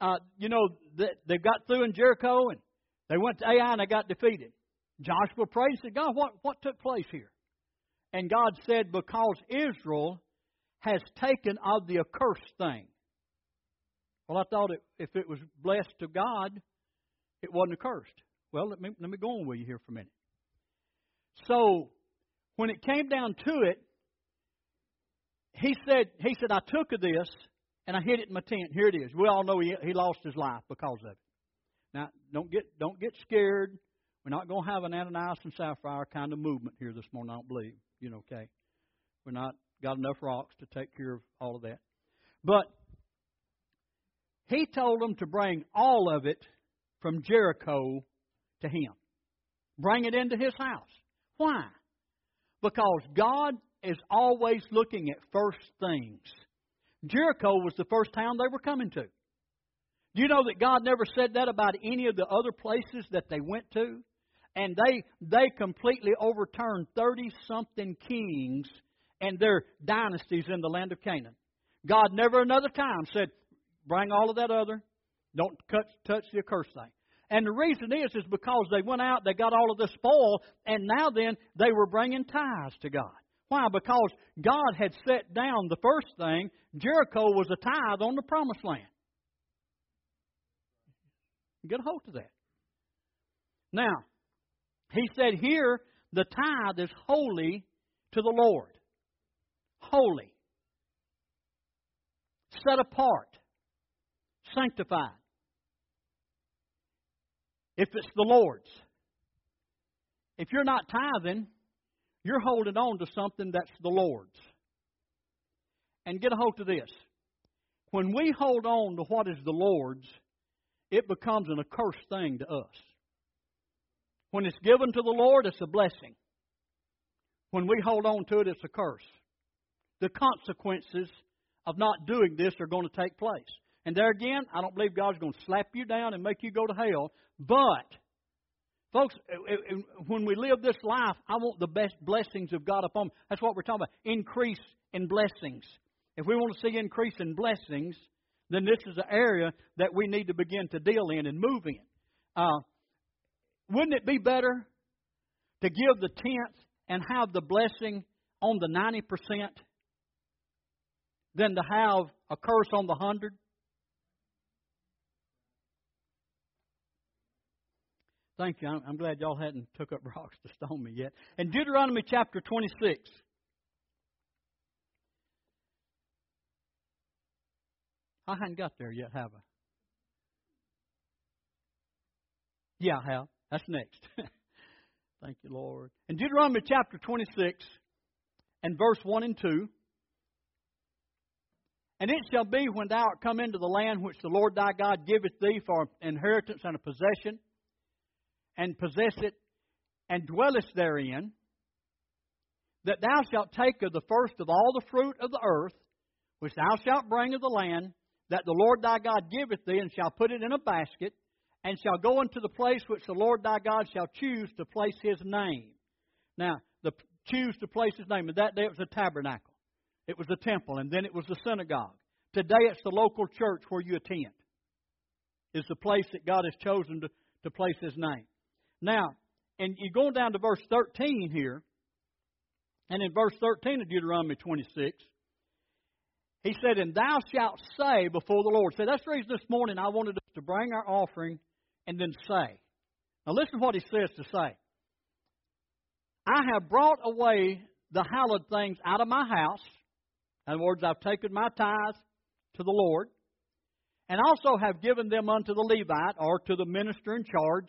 uh, 0.00 0.18
you 0.38 0.48
know, 0.48 0.68
they, 0.96 1.08
they 1.26 1.38
got 1.38 1.66
through 1.66 1.84
in 1.84 1.92
Jericho 1.92 2.48
and 2.48 2.58
they 3.08 3.16
went 3.16 3.38
to 3.38 3.46
Ai 3.46 3.72
and 3.72 3.80
they 3.80 3.86
got 3.86 4.08
defeated. 4.08 4.52
Joshua 5.00 5.46
prayed 5.46 5.70
and 5.70 5.78
said, 5.82 5.94
God, 5.94 6.14
what, 6.14 6.32
what 6.42 6.60
took 6.62 6.80
place 6.80 7.06
here? 7.10 7.30
And 8.12 8.30
God 8.30 8.52
said, 8.66 8.90
Because 8.90 9.36
Israel 9.48 10.20
has 10.80 11.00
taken 11.20 11.58
of 11.64 11.86
the 11.86 11.98
accursed 11.98 12.52
thing. 12.58 12.86
Well, 14.26 14.38
I 14.38 14.44
thought 14.50 14.70
it, 14.70 14.82
if 14.98 15.10
it 15.14 15.28
was 15.28 15.38
blessed 15.62 15.92
to 16.00 16.08
God, 16.08 16.60
it 17.42 17.52
wasn't 17.52 17.78
accursed. 17.78 18.12
Well, 18.52 18.68
let 18.68 18.80
me, 18.80 18.90
let 19.00 19.10
me 19.10 19.18
go 19.18 19.40
on 19.40 19.46
with 19.46 19.58
you 19.58 19.66
here 19.66 19.80
for 19.84 19.92
a 19.92 19.94
minute. 19.94 20.12
So, 21.46 21.90
when 22.56 22.70
it 22.70 22.82
came 22.82 23.08
down 23.08 23.34
to 23.44 23.62
it, 23.62 23.80
he 25.52 25.74
said, 25.86 26.06
he 26.20 26.36
said, 26.40 26.50
I 26.50 26.60
took 26.60 26.92
of 26.92 27.00
this 27.00 27.28
and 27.88 27.96
I 27.96 28.02
hid 28.02 28.20
it 28.20 28.28
in 28.28 28.34
my 28.34 28.42
tent. 28.42 28.70
Here 28.74 28.86
it 28.86 28.94
is. 28.94 29.10
We 29.14 29.28
all 29.28 29.42
know 29.44 29.60
he, 29.60 29.74
he 29.82 29.94
lost 29.94 30.18
his 30.22 30.36
life 30.36 30.60
because 30.68 30.98
of 31.00 31.12
it. 31.12 31.18
Now, 31.94 32.10
don't 32.34 32.50
get 32.50 32.64
don't 32.78 33.00
get 33.00 33.14
scared. 33.22 33.76
We're 34.24 34.36
not 34.36 34.46
going 34.46 34.62
to 34.62 34.70
have 34.70 34.84
an 34.84 34.92
Ananias 34.92 35.38
and 35.42 35.54
Sapphira 35.56 36.04
kind 36.12 36.34
of 36.34 36.38
movement 36.38 36.76
here 36.78 36.92
this 36.92 37.06
morning. 37.14 37.30
I 37.30 37.36
don't 37.36 37.48
believe. 37.48 37.72
You 38.00 38.10
know, 38.10 38.22
okay. 38.30 38.46
We're 39.24 39.32
not 39.32 39.54
got 39.82 39.96
enough 39.96 40.18
rocks 40.20 40.54
to 40.60 40.66
take 40.78 40.94
care 40.94 41.14
of 41.14 41.20
all 41.40 41.56
of 41.56 41.62
that. 41.62 41.78
But 42.44 42.66
he 44.48 44.66
told 44.66 45.00
them 45.00 45.14
to 45.16 45.26
bring 45.26 45.64
all 45.74 46.14
of 46.14 46.26
it 46.26 46.44
from 47.00 47.22
Jericho 47.22 48.04
to 48.60 48.68
him. 48.68 48.92
Bring 49.78 50.04
it 50.04 50.14
into 50.14 50.36
his 50.36 50.52
house. 50.58 50.90
Why? 51.38 51.64
Because 52.60 53.00
God 53.16 53.54
is 53.82 53.96
always 54.10 54.62
looking 54.70 55.08
at 55.08 55.16
first 55.32 55.64
things. 55.80 56.20
Jericho 57.06 57.56
was 57.56 57.74
the 57.76 57.84
first 57.84 58.12
town 58.12 58.36
they 58.36 58.50
were 58.50 58.58
coming 58.58 58.90
to. 58.90 59.02
Do 59.02 60.22
you 60.22 60.28
know 60.28 60.44
that 60.44 60.58
God 60.58 60.84
never 60.84 61.04
said 61.14 61.34
that 61.34 61.48
about 61.48 61.76
any 61.82 62.06
of 62.06 62.16
the 62.16 62.26
other 62.26 62.52
places 62.52 63.06
that 63.12 63.28
they 63.28 63.40
went 63.40 63.70
to? 63.72 64.00
And 64.56 64.76
they 64.76 65.04
they 65.20 65.50
completely 65.56 66.12
overturned 66.18 66.88
30 66.96 67.30
something 67.46 67.96
kings 68.08 68.68
and 69.20 69.38
their 69.38 69.64
dynasties 69.84 70.46
in 70.48 70.60
the 70.60 70.68
land 70.68 70.92
of 70.92 71.00
Canaan. 71.02 71.36
God 71.86 72.08
never 72.12 72.40
another 72.40 72.68
time 72.68 73.04
said, 73.12 73.28
bring 73.86 74.10
all 74.10 74.30
of 74.30 74.36
that 74.36 74.50
other, 74.50 74.82
don't 75.36 75.56
touch, 75.70 75.86
touch 76.06 76.24
the 76.32 76.40
accursed 76.40 76.74
thing. 76.74 76.90
And 77.30 77.46
the 77.46 77.52
reason 77.52 77.92
is, 77.92 78.10
is 78.14 78.24
because 78.30 78.66
they 78.70 78.82
went 78.82 79.02
out, 79.02 79.22
they 79.24 79.34
got 79.34 79.52
all 79.52 79.70
of 79.70 79.78
the 79.78 79.88
spoil, 79.94 80.40
and 80.66 80.86
now 80.86 81.10
then 81.10 81.36
they 81.56 81.72
were 81.72 81.86
bringing 81.86 82.24
tithes 82.24 82.76
to 82.82 82.90
God. 82.90 83.12
Why? 83.48 83.66
Because 83.72 84.10
God 84.40 84.74
had 84.78 84.92
set 85.06 85.32
down 85.32 85.68
the 85.68 85.76
first 85.82 86.08
thing. 86.18 86.50
Jericho 86.76 87.30
was 87.32 87.48
a 87.50 87.56
tithe 87.56 88.02
on 88.02 88.14
the 88.14 88.22
promised 88.22 88.64
land. 88.64 88.82
Get 91.66 91.80
a 91.80 91.82
hold 91.82 92.02
of 92.06 92.14
that. 92.14 92.30
Now, 93.72 94.04
he 94.92 95.08
said 95.16 95.34
here, 95.40 95.80
the 96.12 96.24
tithe 96.24 96.78
is 96.78 96.90
holy 97.06 97.64
to 98.12 98.22
the 98.22 98.32
Lord. 98.34 98.70
Holy. 99.80 100.32
Set 102.66 102.78
apart. 102.78 103.28
Sanctified 104.54 105.18
if 107.78 107.88
it's 107.94 108.08
the 108.16 108.24
Lord's. 108.24 108.68
If 110.36 110.48
you're 110.52 110.64
not 110.64 110.90
tithing, 110.90 111.46
you're 112.24 112.40
holding 112.40 112.76
on 112.76 112.98
to 112.98 113.06
something 113.14 113.50
that's 113.52 113.70
the 113.82 113.88
Lord's. 113.88 114.36
And 116.06 116.20
get 116.20 116.32
a 116.32 116.36
hold 116.36 116.58
of 116.60 116.66
this. 116.66 116.90
When 117.90 118.12
we 118.14 118.34
hold 118.38 118.66
on 118.66 118.96
to 118.96 119.02
what 119.04 119.28
is 119.28 119.38
the 119.44 119.52
Lord's, 119.52 120.06
it 120.90 121.06
becomes 121.08 121.48
an 121.48 121.58
accursed 121.58 122.08
thing 122.08 122.38
to 122.38 122.46
us. 122.48 122.74
When 124.30 124.46
it's 124.46 124.58
given 124.62 124.92
to 124.92 125.02
the 125.02 125.10
Lord, 125.10 125.46
it's 125.46 125.60
a 125.60 125.66
blessing. 125.66 126.14
When 127.50 127.66
we 127.66 127.80
hold 127.82 128.04
on 128.04 128.24
to 128.26 128.40
it, 128.40 128.48
it's 128.48 128.64
a 128.64 128.68
curse. 128.68 129.02
the 130.00 130.08
consequences 130.08 131.08
of 131.66 131.78
not 131.78 132.06
doing 132.06 132.36
this 132.36 132.54
are 132.60 132.66
going 132.66 132.88
to 132.88 133.02
take 133.02 133.16
place. 133.18 133.42
And 133.84 133.96
there 133.96 134.10
again, 134.10 134.42
I 134.54 134.60
don't 134.60 134.74
believe 134.74 134.94
God's 134.94 135.18
going 135.18 135.32
to 135.32 135.44
slap 135.46 135.68
you 135.74 135.84
down 135.84 136.14
and 136.14 136.22
make 136.22 136.42
you 136.42 136.50
go 136.50 136.66
to 136.66 136.74
hell. 136.74 137.12
But, 137.38 137.86
folks, 138.92 139.14
eh, 139.28 139.34
eh, 139.50 139.54
eh, 139.70 139.74
when 140.06 140.24
we 140.24 140.34
live 140.34 140.62
this 140.62 140.76
life, 140.82 141.16
I 141.28 141.36
want 141.36 141.58
the 141.60 141.66
best 141.66 141.94
blessings 142.02 142.52
of 142.52 142.64
God 142.64 142.84
upon 142.84 143.06
me. 143.06 143.12
That's 143.28 143.42
what 143.42 143.56
we're 143.56 143.62
talking 143.62 143.82
about. 143.82 143.94
Increase 144.04 144.60
in 144.92 145.06
blessings. 145.06 145.64
If 146.16 146.26
we 146.26 146.34
want 146.34 146.54
to 146.54 146.60
see 146.60 146.76
increase 146.76 147.14
in 147.20 147.34
blessings, 147.34 147.96
then 148.50 148.64
this 148.64 148.80
is 148.86 148.96
an 148.96 149.04
area 149.10 149.52
that 149.76 149.94
we 149.94 150.06
need 150.06 150.28
to 150.28 150.34
begin 150.34 150.68
to 150.68 150.80
deal 150.80 151.10
in 151.10 151.26
and 151.26 151.38
move 151.38 151.62
in. 151.66 151.78
Uh, 152.34 152.60
wouldn't 153.70 153.94
it 153.94 154.06
be 154.06 154.18
better 154.18 154.66
to 155.62 155.68
give 155.68 156.00
the 156.00 156.08
tenth 156.08 156.56
and 156.88 157.02
have 157.08 157.32
the 157.32 157.42
blessing 157.42 158.04
on 158.40 158.58
the 158.58 158.68
90% 158.68 159.48
than 161.34 161.54
to 161.54 161.62
have 161.70 162.06
a 162.30 162.36
curse 162.36 162.68
on 162.72 162.86
the 162.86 162.94
100? 162.94 163.34
Thank 168.38 168.62
you. 168.62 168.68
I'm 168.68 168.96
glad 168.96 169.18
y'all 169.20 169.36
hadn't 169.36 169.66
took 169.76 169.92
up 169.92 170.00
rocks 170.04 170.36
to 170.46 170.52
stone 170.54 170.82
me 170.82 170.92
yet. 170.94 171.12
In 171.38 171.50
Deuteronomy 171.50 172.02
chapter 172.06 172.40
26, 172.40 173.10
I 178.28 178.34
hadn't 178.34 178.56
got 178.56 178.72
there 178.78 178.92
yet, 178.92 179.10
have 179.12 179.30
I? 179.34 179.40
Yeah, 182.78 182.98
I 183.04 183.12
have. 183.12 183.26
That's 183.50 183.64
next. 183.66 184.06
Thank 185.22 185.36
you, 185.42 185.50
Lord. 185.50 185.90
In 186.08 186.16
Deuteronomy 186.16 186.60
chapter 186.64 186.96
26 186.98 187.64
and 188.62 188.78
verse 188.78 189.00
1 189.02 189.24
and 189.24 189.36
2, 189.40 189.68
and 192.00 192.10
it 192.10 192.18
shall 192.30 192.44
be 192.44 192.66
when 192.72 192.86
thou 192.86 192.98
art 192.98 193.20
come 193.20 193.40
into 193.40 193.58
the 193.58 193.66
land 193.66 194.00
which 194.00 194.18
the 194.22 194.28
Lord 194.28 194.54
thy 194.54 194.70
God 194.78 195.08
giveth 195.08 195.32
thee 195.40 195.60
for 195.66 195.88
inheritance 196.00 196.60
and 196.62 196.76
a 196.76 196.78
possession, 196.78 197.40
and 198.58 198.78
possess 198.78 199.14
it, 199.18 199.32
and 200.10 200.26
dwellest 200.26 200.68
therein, 200.74 201.32
that 202.84 203.00
thou 203.00 203.22
shalt 203.30 203.52
take 203.52 203.80
of 203.82 203.92
the 203.92 204.02
first 204.08 204.34
of 204.40 204.50
all 204.50 204.72
the 204.74 204.86
fruit 204.90 205.16
of 205.20 205.30
the 205.30 205.40
earth, 205.42 205.74
which 206.40 206.54
thou 206.54 206.76
shalt 206.84 207.08
bring 207.08 207.34
of 207.34 207.40
the 207.40 207.48
land, 207.48 207.92
that 208.28 208.44
the 208.44 208.54
Lord 208.54 208.82
thy 208.82 208.98
God 208.98 209.30
giveth 209.30 209.64
thee, 209.64 209.78
and 209.78 209.90
shall 209.92 210.10
put 210.10 210.30
it 210.30 210.42
in 210.42 210.52
a 210.52 210.58
basket, 210.58 211.14
and 211.64 211.78
shall 211.78 211.98
go 211.98 212.20
unto 212.20 212.40
the 212.40 212.48
place 212.50 212.82
which 212.88 213.06
the 213.06 213.14
Lord 213.14 213.42
thy 213.42 213.58
God 213.58 213.86
shall 213.92 214.06
choose 214.14 214.50
to 214.58 214.66
place 214.66 214.96
his 215.02 215.18
name. 215.24 215.70
Now, 216.36 216.56
the 216.82 216.92
choose 217.30 217.56
to 217.60 217.66
place 217.66 217.94
his 217.96 218.08
name. 218.08 218.28
And 218.28 218.36
that 218.36 218.54
day 218.54 218.62
it 218.62 218.70
was 218.70 218.80
a 218.80 218.94
tabernacle. 218.94 219.52
It 220.06 220.18
was 220.18 220.28
a 220.30 220.36
temple, 220.36 220.78
and 220.78 220.90
then 220.90 221.04
it 221.04 221.14
was 221.14 221.26
the 221.26 221.36
synagogue. 221.44 221.94
Today 222.32 222.56
it's 222.70 222.82
the 222.82 222.90
local 222.90 223.26
church 223.26 223.62
where 223.68 223.82
you 223.82 223.96
attend. 223.96 224.32
Is 225.54 225.64
the 225.68 225.76
place 225.76 226.06
that 226.12 226.26
God 226.26 226.44
has 226.44 226.54
chosen 226.62 227.00
to, 227.00 227.08
to 227.42 227.50
place 227.50 227.76
his 227.80 227.94
name. 227.96 228.24
Now, 228.80 229.16
and 229.58 229.76
you're 229.78 229.92
going 229.92 230.14
down 230.14 230.32
to 230.32 230.38
verse 230.38 230.60
13 230.70 231.30
here, 231.32 231.62
and 232.90 233.02
in 233.02 233.12
verse 233.12 233.34
13 233.40 233.82
of 233.82 233.88
Deuteronomy 233.88 234.36
26, 234.36 234.96
he 236.44 236.54
said, 236.62 236.78
And 236.78 236.94
thou 236.94 237.18
shalt 237.34 237.60
say 237.78 238.08
before 238.08 238.42
the 238.42 238.50
Lord. 238.50 238.74
So 238.76 238.84
that's 238.86 239.04
the 239.04 239.10
reason 239.10 239.30
this 239.30 239.48
morning 239.48 239.78
I 239.78 239.88
wanted 239.88 240.16
us 240.16 240.30
to 240.36 240.42
bring 240.42 240.72
our 240.72 240.88
offering 240.88 241.38
and 241.86 242.00
then 242.00 242.12
say. 242.26 242.58
Now 243.26 243.32
listen 243.32 243.58
to 243.58 243.64
what 243.64 243.74
he 243.74 243.80
says 243.80 244.10
to 244.16 244.24
say. 244.24 244.56
I 246.26 246.40
have 246.52 246.68
brought 246.68 247.00
away 247.04 247.62
the 247.92 248.04
hallowed 248.04 248.48
things 248.50 248.78
out 248.86 249.00
of 249.00 249.08
my 249.08 249.26
house. 249.26 249.62
In 250.46 250.54
other 250.54 250.62
words, 250.62 250.82
I've 250.84 251.00
taken 251.00 251.32
my 251.32 251.48
tithes 251.56 251.98
to 252.56 252.62
the 252.62 252.70
Lord, 252.70 253.08
and 254.08 254.20
also 254.26 254.56
have 254.56 254.80
given 254.82 255.08
them 255.08 255.28
unto 255.28 255.54
the 255.54 255.60
Levite 255.60 256.16
or 256.18 256.38
to 256.40 256.56
the 256.56 256.64
minister 256.64 257.14
in 257.14 257.24
charge, 257.24 257.68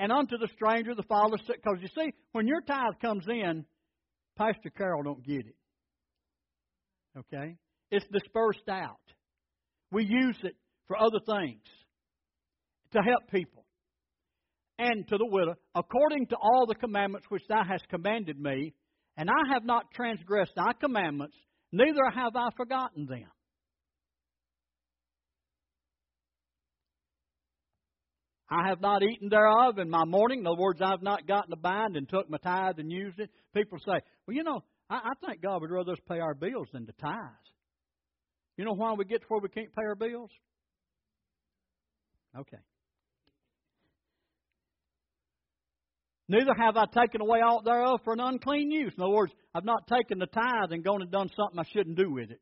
and 0.00 0.10
unto 0.10 0.38
the 0.38 0.48
stranger, 0.54 0.94
the 0.94 1.02
fatherless. 1.04 1.42
Because 1.46 1.78
you 1.80 1.88
see, 1.88 2.12
when 2.32 2.48
your 2.48 2.62
tithe 2.62 2.98
comes 3.02 3.26
in, 3.28 3.66
Pastor 4.36 4.70
Carol 4.70 5.02
don't 5.02 5.24
get 5.24 5.46
it. 5.46 5.56
Okay? 7.16 7.56
It's 7.90 8.06
dispersed 8.10 8.68
out. 8.68 8.96
We 9.92 10.04
use 10.04 10.38
it 10.42 10.56
for 10.88 10.96
other 10.96 11.18
things 11.26 11.62
to 12.92 13.00
help 13.00 13.30
people. 13.30 13.64
And 14.78 15.06
to 15.08 15.18
the 15.18 15.26
widow, 15.26 15.56
according 15.74 16.28
to 16.28 16.36
all 16.40 16.64
the 16.66 16.74
commandments 16.74 17.26
which 17.28 17.42
thou 17.46 17.62
hast 17.62 17.86
commanded 17.90 18.40
me, 18.40 18.72
and 19.18 19.28
I 19.28 19.52
have 19.52 19.64
not 19.64 19.90
transgressed 19.92 20.54
thy 20.56 20.72
commandments, 20.80 21.36
neither 21.72 22.08
have 22.14 22.34
I 22.34 22.48
forgotten 22.56 23.04
them. 23.04 23.28
I 28.50 28.68
have 28.68 28.80
not 28.80 29.02
eaten 29.02 29.28
thereof 29.28 29.78
in 29.78 29.88
my 29.88 30.04
mourning. 30.04 30.40
In 30.40 30.46
other 30.46 30.60
words, 30.60 30.80
I 30.82 30.90
have 30.90 31.02
not 31.02 31.26
gotten 31.26 31.52
a 31.52 31.56
bind 31.56 31.96
and 31.96 32.08
took 32.08 32.28
my 32.28 32.38
tithe 32.38 32.78
and 32.78 32.90
used 32.90 33.20
it. 33.20 33.30
People 33.54 33.78
say, 33.78 34.00
well, 34.26 34.36
you 34.36 34.42
know, 34.42 34.64
I, 34.88 34.96
I 34.96 35.26
think 35.26 35.40
God 35.40 35.60
would 35.60 35.70
rather 35.70 35.92
us 35.92 35.98
pay 36.08 36.18
our 36.18 36.34
bills 36.34 36.68
than 36.72 36.84
the 36.84 36.92
tithes. 36.92 37.50
You 38.56 38.64
know 38.64 38.74
why 38.74 38.92
we 38.94 39.04
get 39.04 39.20
to 39.20 39.26
where 39.28 39.40
we 39.40 39.48
can't 39.48 39.72
pay 39.74 39.84
our 39.84 39.94
bills? 39.94 40.30
Okay. 42.36 42.58
Neither 46.28 46.54
have 46.56 46.76
I 46.76 46.84
taken 46.86 47.20
away 47.20 47.38
aught 47.38 47.64
thereof 47.64 48.00
for 48.04 48.12
an 48.12 48.20
unclean 48.20 48.70
use. 48.70 48.92
In 48.96 49.02
other 49.02 49.12
words, 49.12 49.32
I've 49.54 49.64
not 49.64 49.86
taken 49.86 50.18
the 50.18 50.26
tithe 50.26 50.70
and 50.70 50.84
gone 50.84 51.02
and 51.02 51.10
done 51.10 51.28
something 51.36 51.58
I 51.58 51.64
shouldn't 51.72 51.96
do 51.96 52.10
with 52.12 52.30
it. 52.30 52.40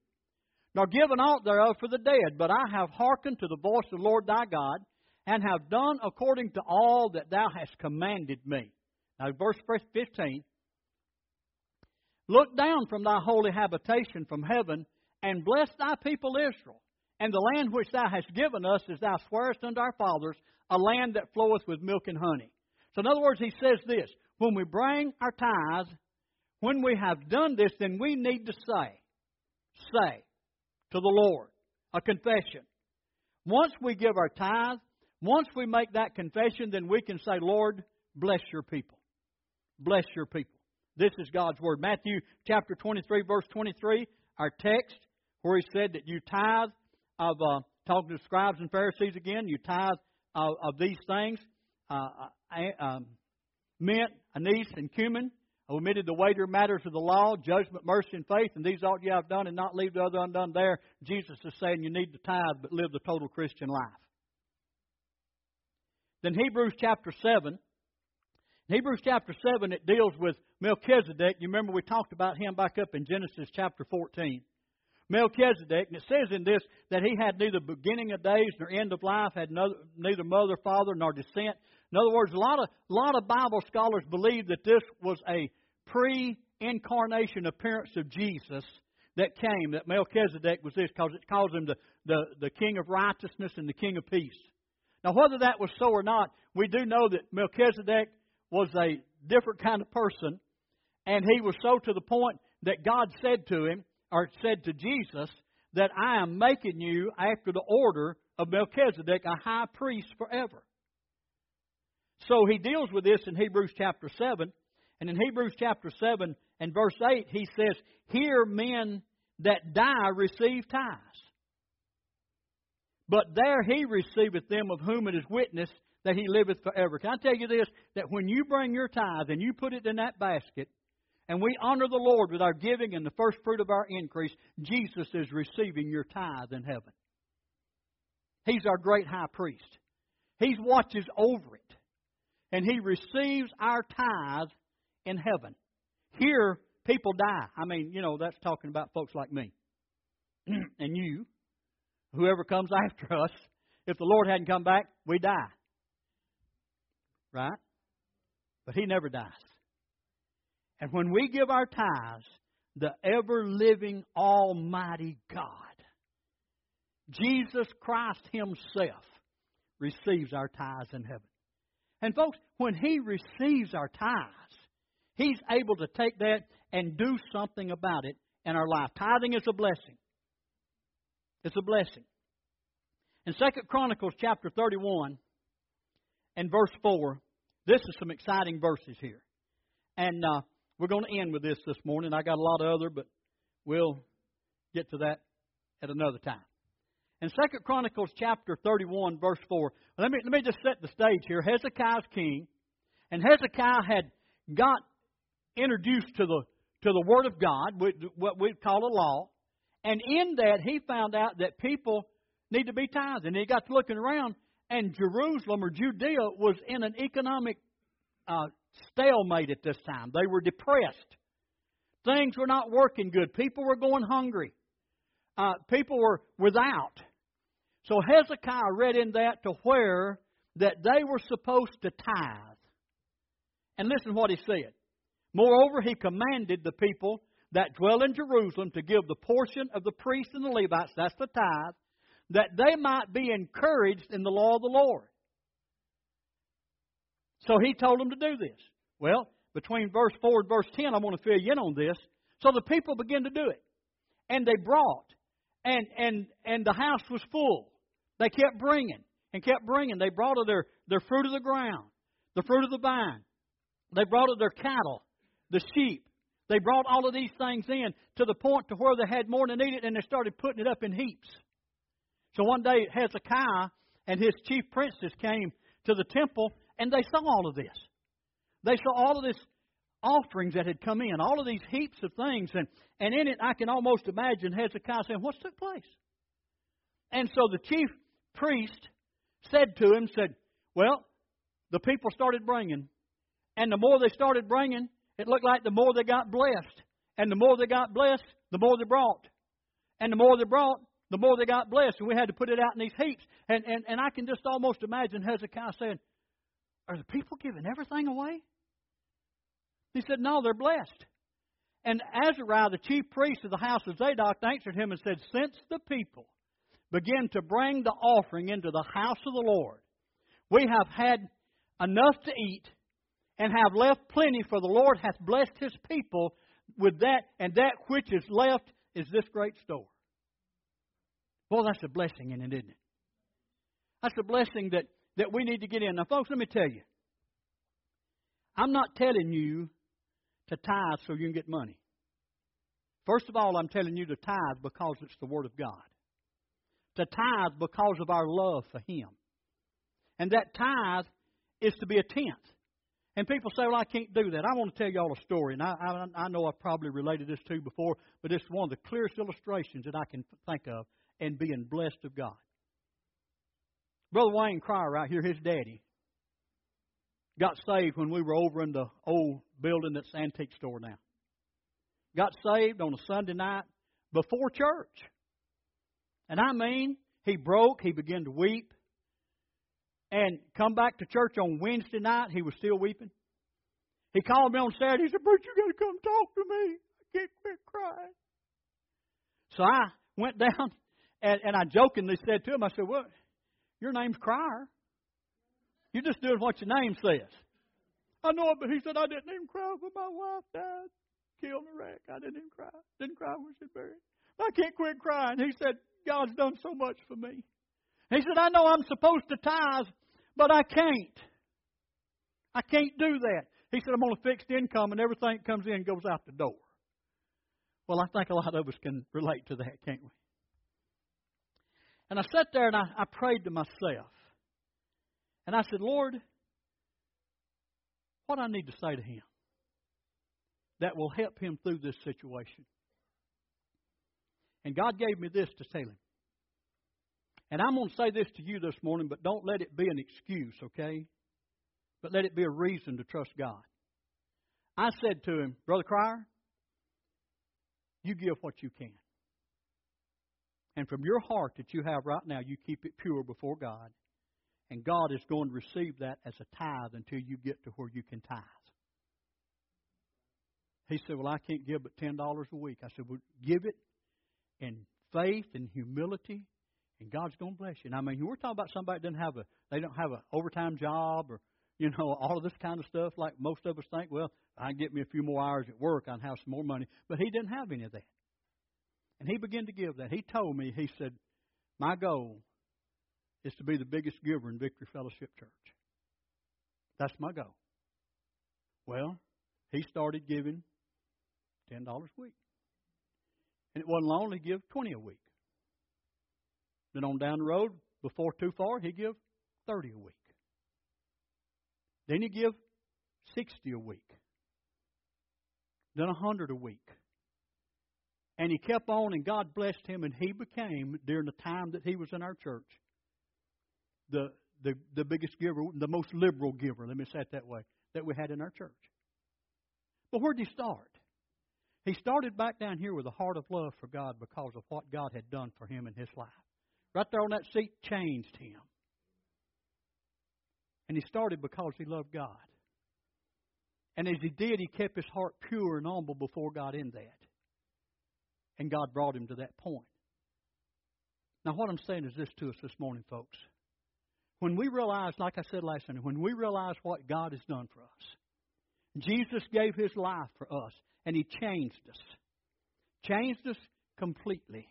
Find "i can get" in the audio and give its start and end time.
474.56-474.92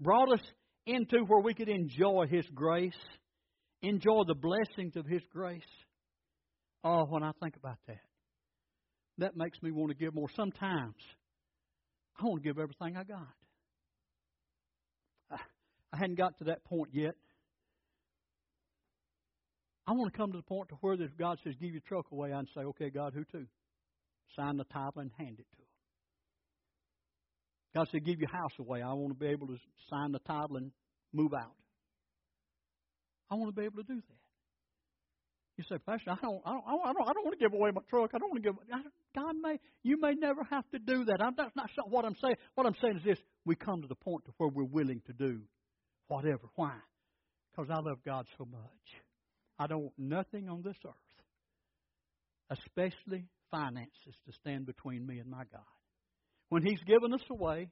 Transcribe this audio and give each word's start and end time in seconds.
Brought 0.00 0.32
us 0.32 0.40
into 0.86 1.18
where 1.26 1.40
we 1.40 1.54
could 1.54 1.68
enjoy 1.68 2.26
his 2.28 2.44
grace, 2.54 2.92
enjoy 3.82 4.22
the 4.26 4.34
blessings 4.34 4.96
of 4.96 5.06
his 5.06 5.22
grace. 5.32 5.62
Oh, 6.84 7.04
when 7.08 7.22
I 7.22 7.32
think 7.40 7.56
about 7.56 7.78
that, 7.86 8.00
that 9.18 9.36
makes 9.36 9.62
me 9.62 9.70
want 9.70 9.90
to 9.90 9.96
give 9.96 10.14
more. 10.14 10.28
Sometimes 10.34 10.96
I 12.18 12.24
want 12.24 12.42
to 12.42 12.48
give 12.48 12.58
everything 12.58 12.96
I 12.96 13.04
got. 13.04 13.28
I, 15.30 15.36
I 15.92 15.96
hadn't 15.96 16.16
got 16.16 16.36
to 16.38 16.44
that 16.44 16.64
point 16.64 16.90
yet. 16.92 17.14
I 19.86 19.92
want 19.92 20.12
to 20.12 20.16
come 20.16 20.32
to 20.32 20.38
the 20.38 20.44
point 20.44 20.68
to 20.68 20.76
where 20.76 20.94
if 20.94 21.16
God 21.18 21.38
says, 21.42 21.54
give 21.60 21.72
your 21.72 21.82
truck 21.86 22.06
away, 22.12 22.32
I'd 22.32 22.46
say, 22.54 22.62
okay, 22.62 22.90
God, 22.90 23.14
who 23.14 23.24
to? 23.36 23.46
Sign 24.36 24.56
the 24.56 24.64
title 24.64 25.02
and 25.02 25.10
hand 25.18 25.38
it 25.38 25.46
to. 25.56 25.61
God 27.74 27.88
said, 27.90 28.04
give 28.04 28.20
your 28.20 28.30
house 28.30 28.52
away. 28.58 28.82
I 28.82 28.92
want 28.92 29.12
to 29.12 29.18
be 29.18 29.28
able 29.30 29.46
to 29.46 29.56
sign 29.88 30.12
the 30.12 30.18
title 30.20 30.56
and 30.56 30.72
move 31.12 31.32
out. 31.34 31.54
I 33.30 33.34
want 33.34 33.54
to 33.54 33.58
be 33.58 33.64
able 33.64 33.78
to 33.78 33.82
do 33.82 33.96
that. 33.96 34.22
You 35.56 35.64
say, 35.68 35.78
Pastor, 35.84 36.10
I 36.10 36.16
don't, 36.20 36.42
I 36.46 36.52
don't, 36.52 36.64
I 36.66 36.92
don't, 36.92 37.08
I 37.08 37.12
don't 37.12 37.24
want 37.24 37.38
to 37.38 37.44
give 37.44 37.52
away 37.52 37.70
my 37.74 37.82
truck. 37.88 38.10
I 38.14 38.18
don't 38.18 38.30
want 38.30 38.42
to 38.42 38.50
give. 38.50 38.58
God 39.14 39.34
may, 39.40 39.58
you 39.82 40.00
may 40.00 40.14
never 40.14 40.42
have 40.50 40.68
to 40.70 40.78
do 40.78 41.04
that. 41.04 41.18
I'm, 41.20 41.34
that's 41.36 41.54
not 41.54 41.68
what 41.88 42.04
I'm 42.04 42.16
saying. 42.22 42.36
What 42.54 42.66
I'm 42.66 42.74
saying 42.80 42.96
is 42.98 43.04
this: 43.04 43.18
we 43.44 43.54
come 43.54 43.82
to 43.82 43.88
the 43.88 43.94
point 43.94 44.24
to 44.24 44.32
where 44.38 44.48
we're 44.48 44.64
willing 44.64 45.02
to 45.06 45.12
do 45.12 45.40
whatever. 46.08 46.48
Why? 46.56 46.72
Because 47.50 47.70
I 47.70 47.80
love 47.80 47.98
God 48.04 48.26
so 48.38 48.46
much. 48.50 48.60
I 49.58 49.66
don't 49.66 49.82
want 49.82 49.98
nothing 49.98 50.48
on 50.48 50.62
this 50.62 50.76
earth, 50.86 50.94
especially 52.50 53.26
finances, 53.50 54.14
to 54.26 54.32
stand 54.40 54.64
between 54.64 55.06
me 55.06 55.18
and 55.18 55.30
my 55.30 55.44
God. 55.52 55.60
When 56.52 56.62
He's 56.62 56.82
given 56.86 57.14
us 57.14 57.22
away, 57.30 57.70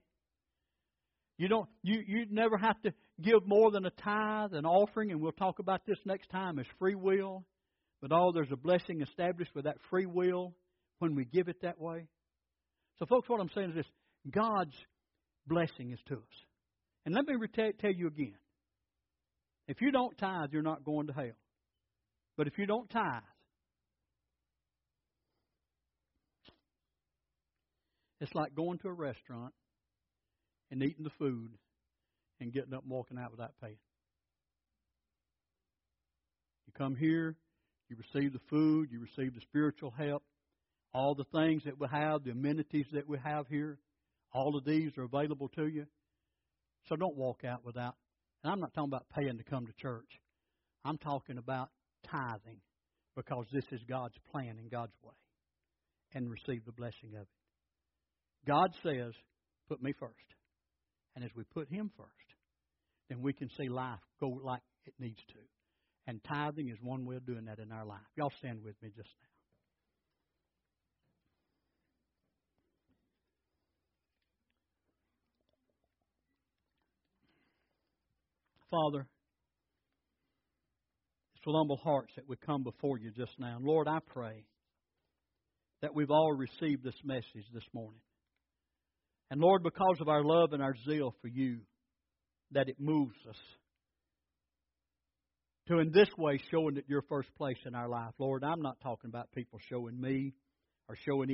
you 1.37 1.49
don't 1.49 1.69
you 1.83 2.03
you 2.07 2.25
never 2.31 2.57
have 2.57 2.81
to 2.81 2.95
give 3.21 3.47
more 3.47 3.71
than 3.71 3.85
a 3.85 3.91
tithe, 3.91 4.55
an 4.55 4.65
offering, 4.65 5.11
and 5.11 5.21
we'll 5.21 5.33
talk 5.33 5.59
about 5.59 5.83
this 5.87 5.99
next 6.07 6.31
time 6.31 6.59
as 6.59 6.65
free 6.79 6.95
will. 6.95 7.45
But 8.01 8.11
oh, 8.11 8.33
there's 8.33 8.51
a 8.51 8.57
blessing 8.57 9.03
established 9.03 9.51
with 9.55 9.67
that 9.67 9.77
free 9.91 10.07
will 10.07 10.55
when 10.99 11.15
we 11.15 11.27
give 11.27 11.49
it 11.49 11.61
that 11.61 11.79
way. 11.79 12.07
So, 12.99 13.05
folks, 13.05 13.29
what 13.29 13.39
I'm 13.39 13.51
saying 13.55 13.69
is 13.69 13.77
this 13.77 13.87
God's 14.31 14.77
blessing 15.47 15.91
is 15.91 15.99
to 16.09 16.15
us. 16.15 16.45
And 17.05 17.15
let 17.15 17.27
me 17.27 17.35
tell 17.55 17.93
you 17.93 18.07
again 18.07 18.39
if 19.69 19.83
you 19.83 19.93
don't 19.93 20.17
tithe, 20.17 20.55
you're 20.55 20.63
not 20.63 20.87
going 20.87 21.09
to 21.09 21.13
hell. 21.13 21.37
But 22.39 22.47
if 22.47 22.57
you 22.57 22.65
don't 22.65 22.89
tithe, 22.89 23.25
it's 28.21 28.35
like 28.35 28.55
going 28.55 28.79
to 28.79 28.89
a 28.89 28.93
restaurant 28.93 29.55
and 30.71 30.83
eating 30.83 31.05
the 31.05 31.11
food 31.19 31.53
and 32.41 32.53
getting 32.53 32.75
up 32.75 32.83
and 32.83 32.91
walking 32.91 33.19
out 33.19 33.31
without 33.31 33.53
paying. 33.63 33.77
You 36.67 36.73
come 36.77 36.97
here, 36.97 37.37
you 37.89 37.97
receive 37.97 38.33
the 38.33 38.41
food, 38.49 38.91
you 38.91 39.01
receive 39.01 39.35
the 39.35 39.41
spiritual 39.41 39.93
help, 39.97 40.23
all 40.93 41.15
the 41.15 41.25
things 41.39 41.63
that 41.65 41.81
we 41.81 41.87
have, 41.91 42.25
the 42.25 42.31
amenities 42.31 42.87
that 42.93 43.09
we 43.09 43.19
have 43.25 43.47
here, 43.49 43.79
all 44.33 44.57
of 44.57 44.65
these 44.65 44.91
are 44.97 45.05
available 45.05 45.49
to 45.57 45.67
you. 45.67 45.87
So 46.89 46.97
don't 46.97 47.17
walk 47.17 47.45
out 47.45 47.65
without. 47.65 47.97
And 48.43 48.53
I'm 48.53 48.61
not 48.61 48.73
talking 48.75 48.91
about 48.91 49.07
paying 49.15 49.39
to 49.39 49.45
come 49.45 49.67
to 49.67 49.73
church. 49.81 50.09
I'm 50.85 50.99
talking 50.99 51.39
about 51.39 51.71
tithing 52.11 52.61
because 53.17 53.47
this 53.53 53.65
is 53.73 53.81
God's 53.89 54.15
plan 54.33 54.57
and 54.59 54.71
God's 54.71 54.95
way 55.03 55.15
and 56.15 56.31
receive 56.31 56.65
the 56.65 56.73
blessing 56.73 57.15
of 57.15 57.23
it. 57.23 57.40
God 58.47 58.71
says, 58.83 59.13
put 59.69 59.83
me 59.83 59.93
first. 59.99 60.15
And 61.15 61.25
as 61.25 61.31
we 61.37 61.45
put 61.45 61.69
Him 61.69 61.91
first, 61.97 62.09
then 63.09 63.21
we 63.21 63.33
can 63.33 63.49
see 63.59 63.69
life 63.69 63.99
go 64.21 64.29
like 64.43 64.63
it 64.87 64.95
needs 64.99 65.21
to. 65.29 65.39
And 66.07 66.21
tithing 66.25 66.69
is 66.69 66.79
one 66.83 67.05
way 67.05 67.17
of 67.17 67.27
doing 67.27 67.45
that 67.47 67.59
in 67.59 67.73
our 67.73 67.85
life. 67.85 68.01
Y'all 68.17 68.33
stand 68.39 68.63
with 68.65 68.75
me 68.83 68.91
just 68.97 69.09
now. 69.21 69.29
Father, 78.71 79.07
it's 81.35 81.47
with 81.47 81.57
humble 81.57 81.81
hearts 81.83 82.13
that 82.15 82.29
we 82.29 82.37
come 82.37 82.63
before 82.63 82.99
you 82.99 83.11
just 83.11 83.33
now. 83.39 83.59
Lord, 83.61 83.89
I 83.89 83.99
pray 84.07 84.45
that 85.83 85.95
we've 85.95 86.11
all 86.11 86.33
received 86.33 86.85
this 86.85 86.95
message 87.05 87.47
this 87.53 87.65
morning. 87.75 88.01
And 89.31 89.41
Lord, 89.41 89.63
because 89.63 89.99
of 90.01 90.09
our 90.09 90.25
love 90.25 90.53
and 90.53 90.63
our 90.63 90.75
zeal 90.89 91.15
for 91.21 91.29
you, 91.29 91.61
that 92.53 92.69
it 92.69 92.77
moves 92.81 93.17
us 93.29 93.37
to 95.69 95.79
in 95.79 95.93
this 95.93 96.09
way 96.19 96.41
showing 96.51 96.75
that 96.75 96.89
you're 96.89 97.03
first 97.03 97.29
place 97.37 97.59
in 97.65 97.77
our 97.77 97.89
life. 97.89 98.13
Lord, 98.19 98.43
I'm 98.43 98.61
not 98.61 98.81
talking 98.83 99.09
about 99.09 99.31
people 99.33 99.61
showing 99.69 100.01
me 100.01 100.35
or 100.89 100.97
showing 101.07 101.29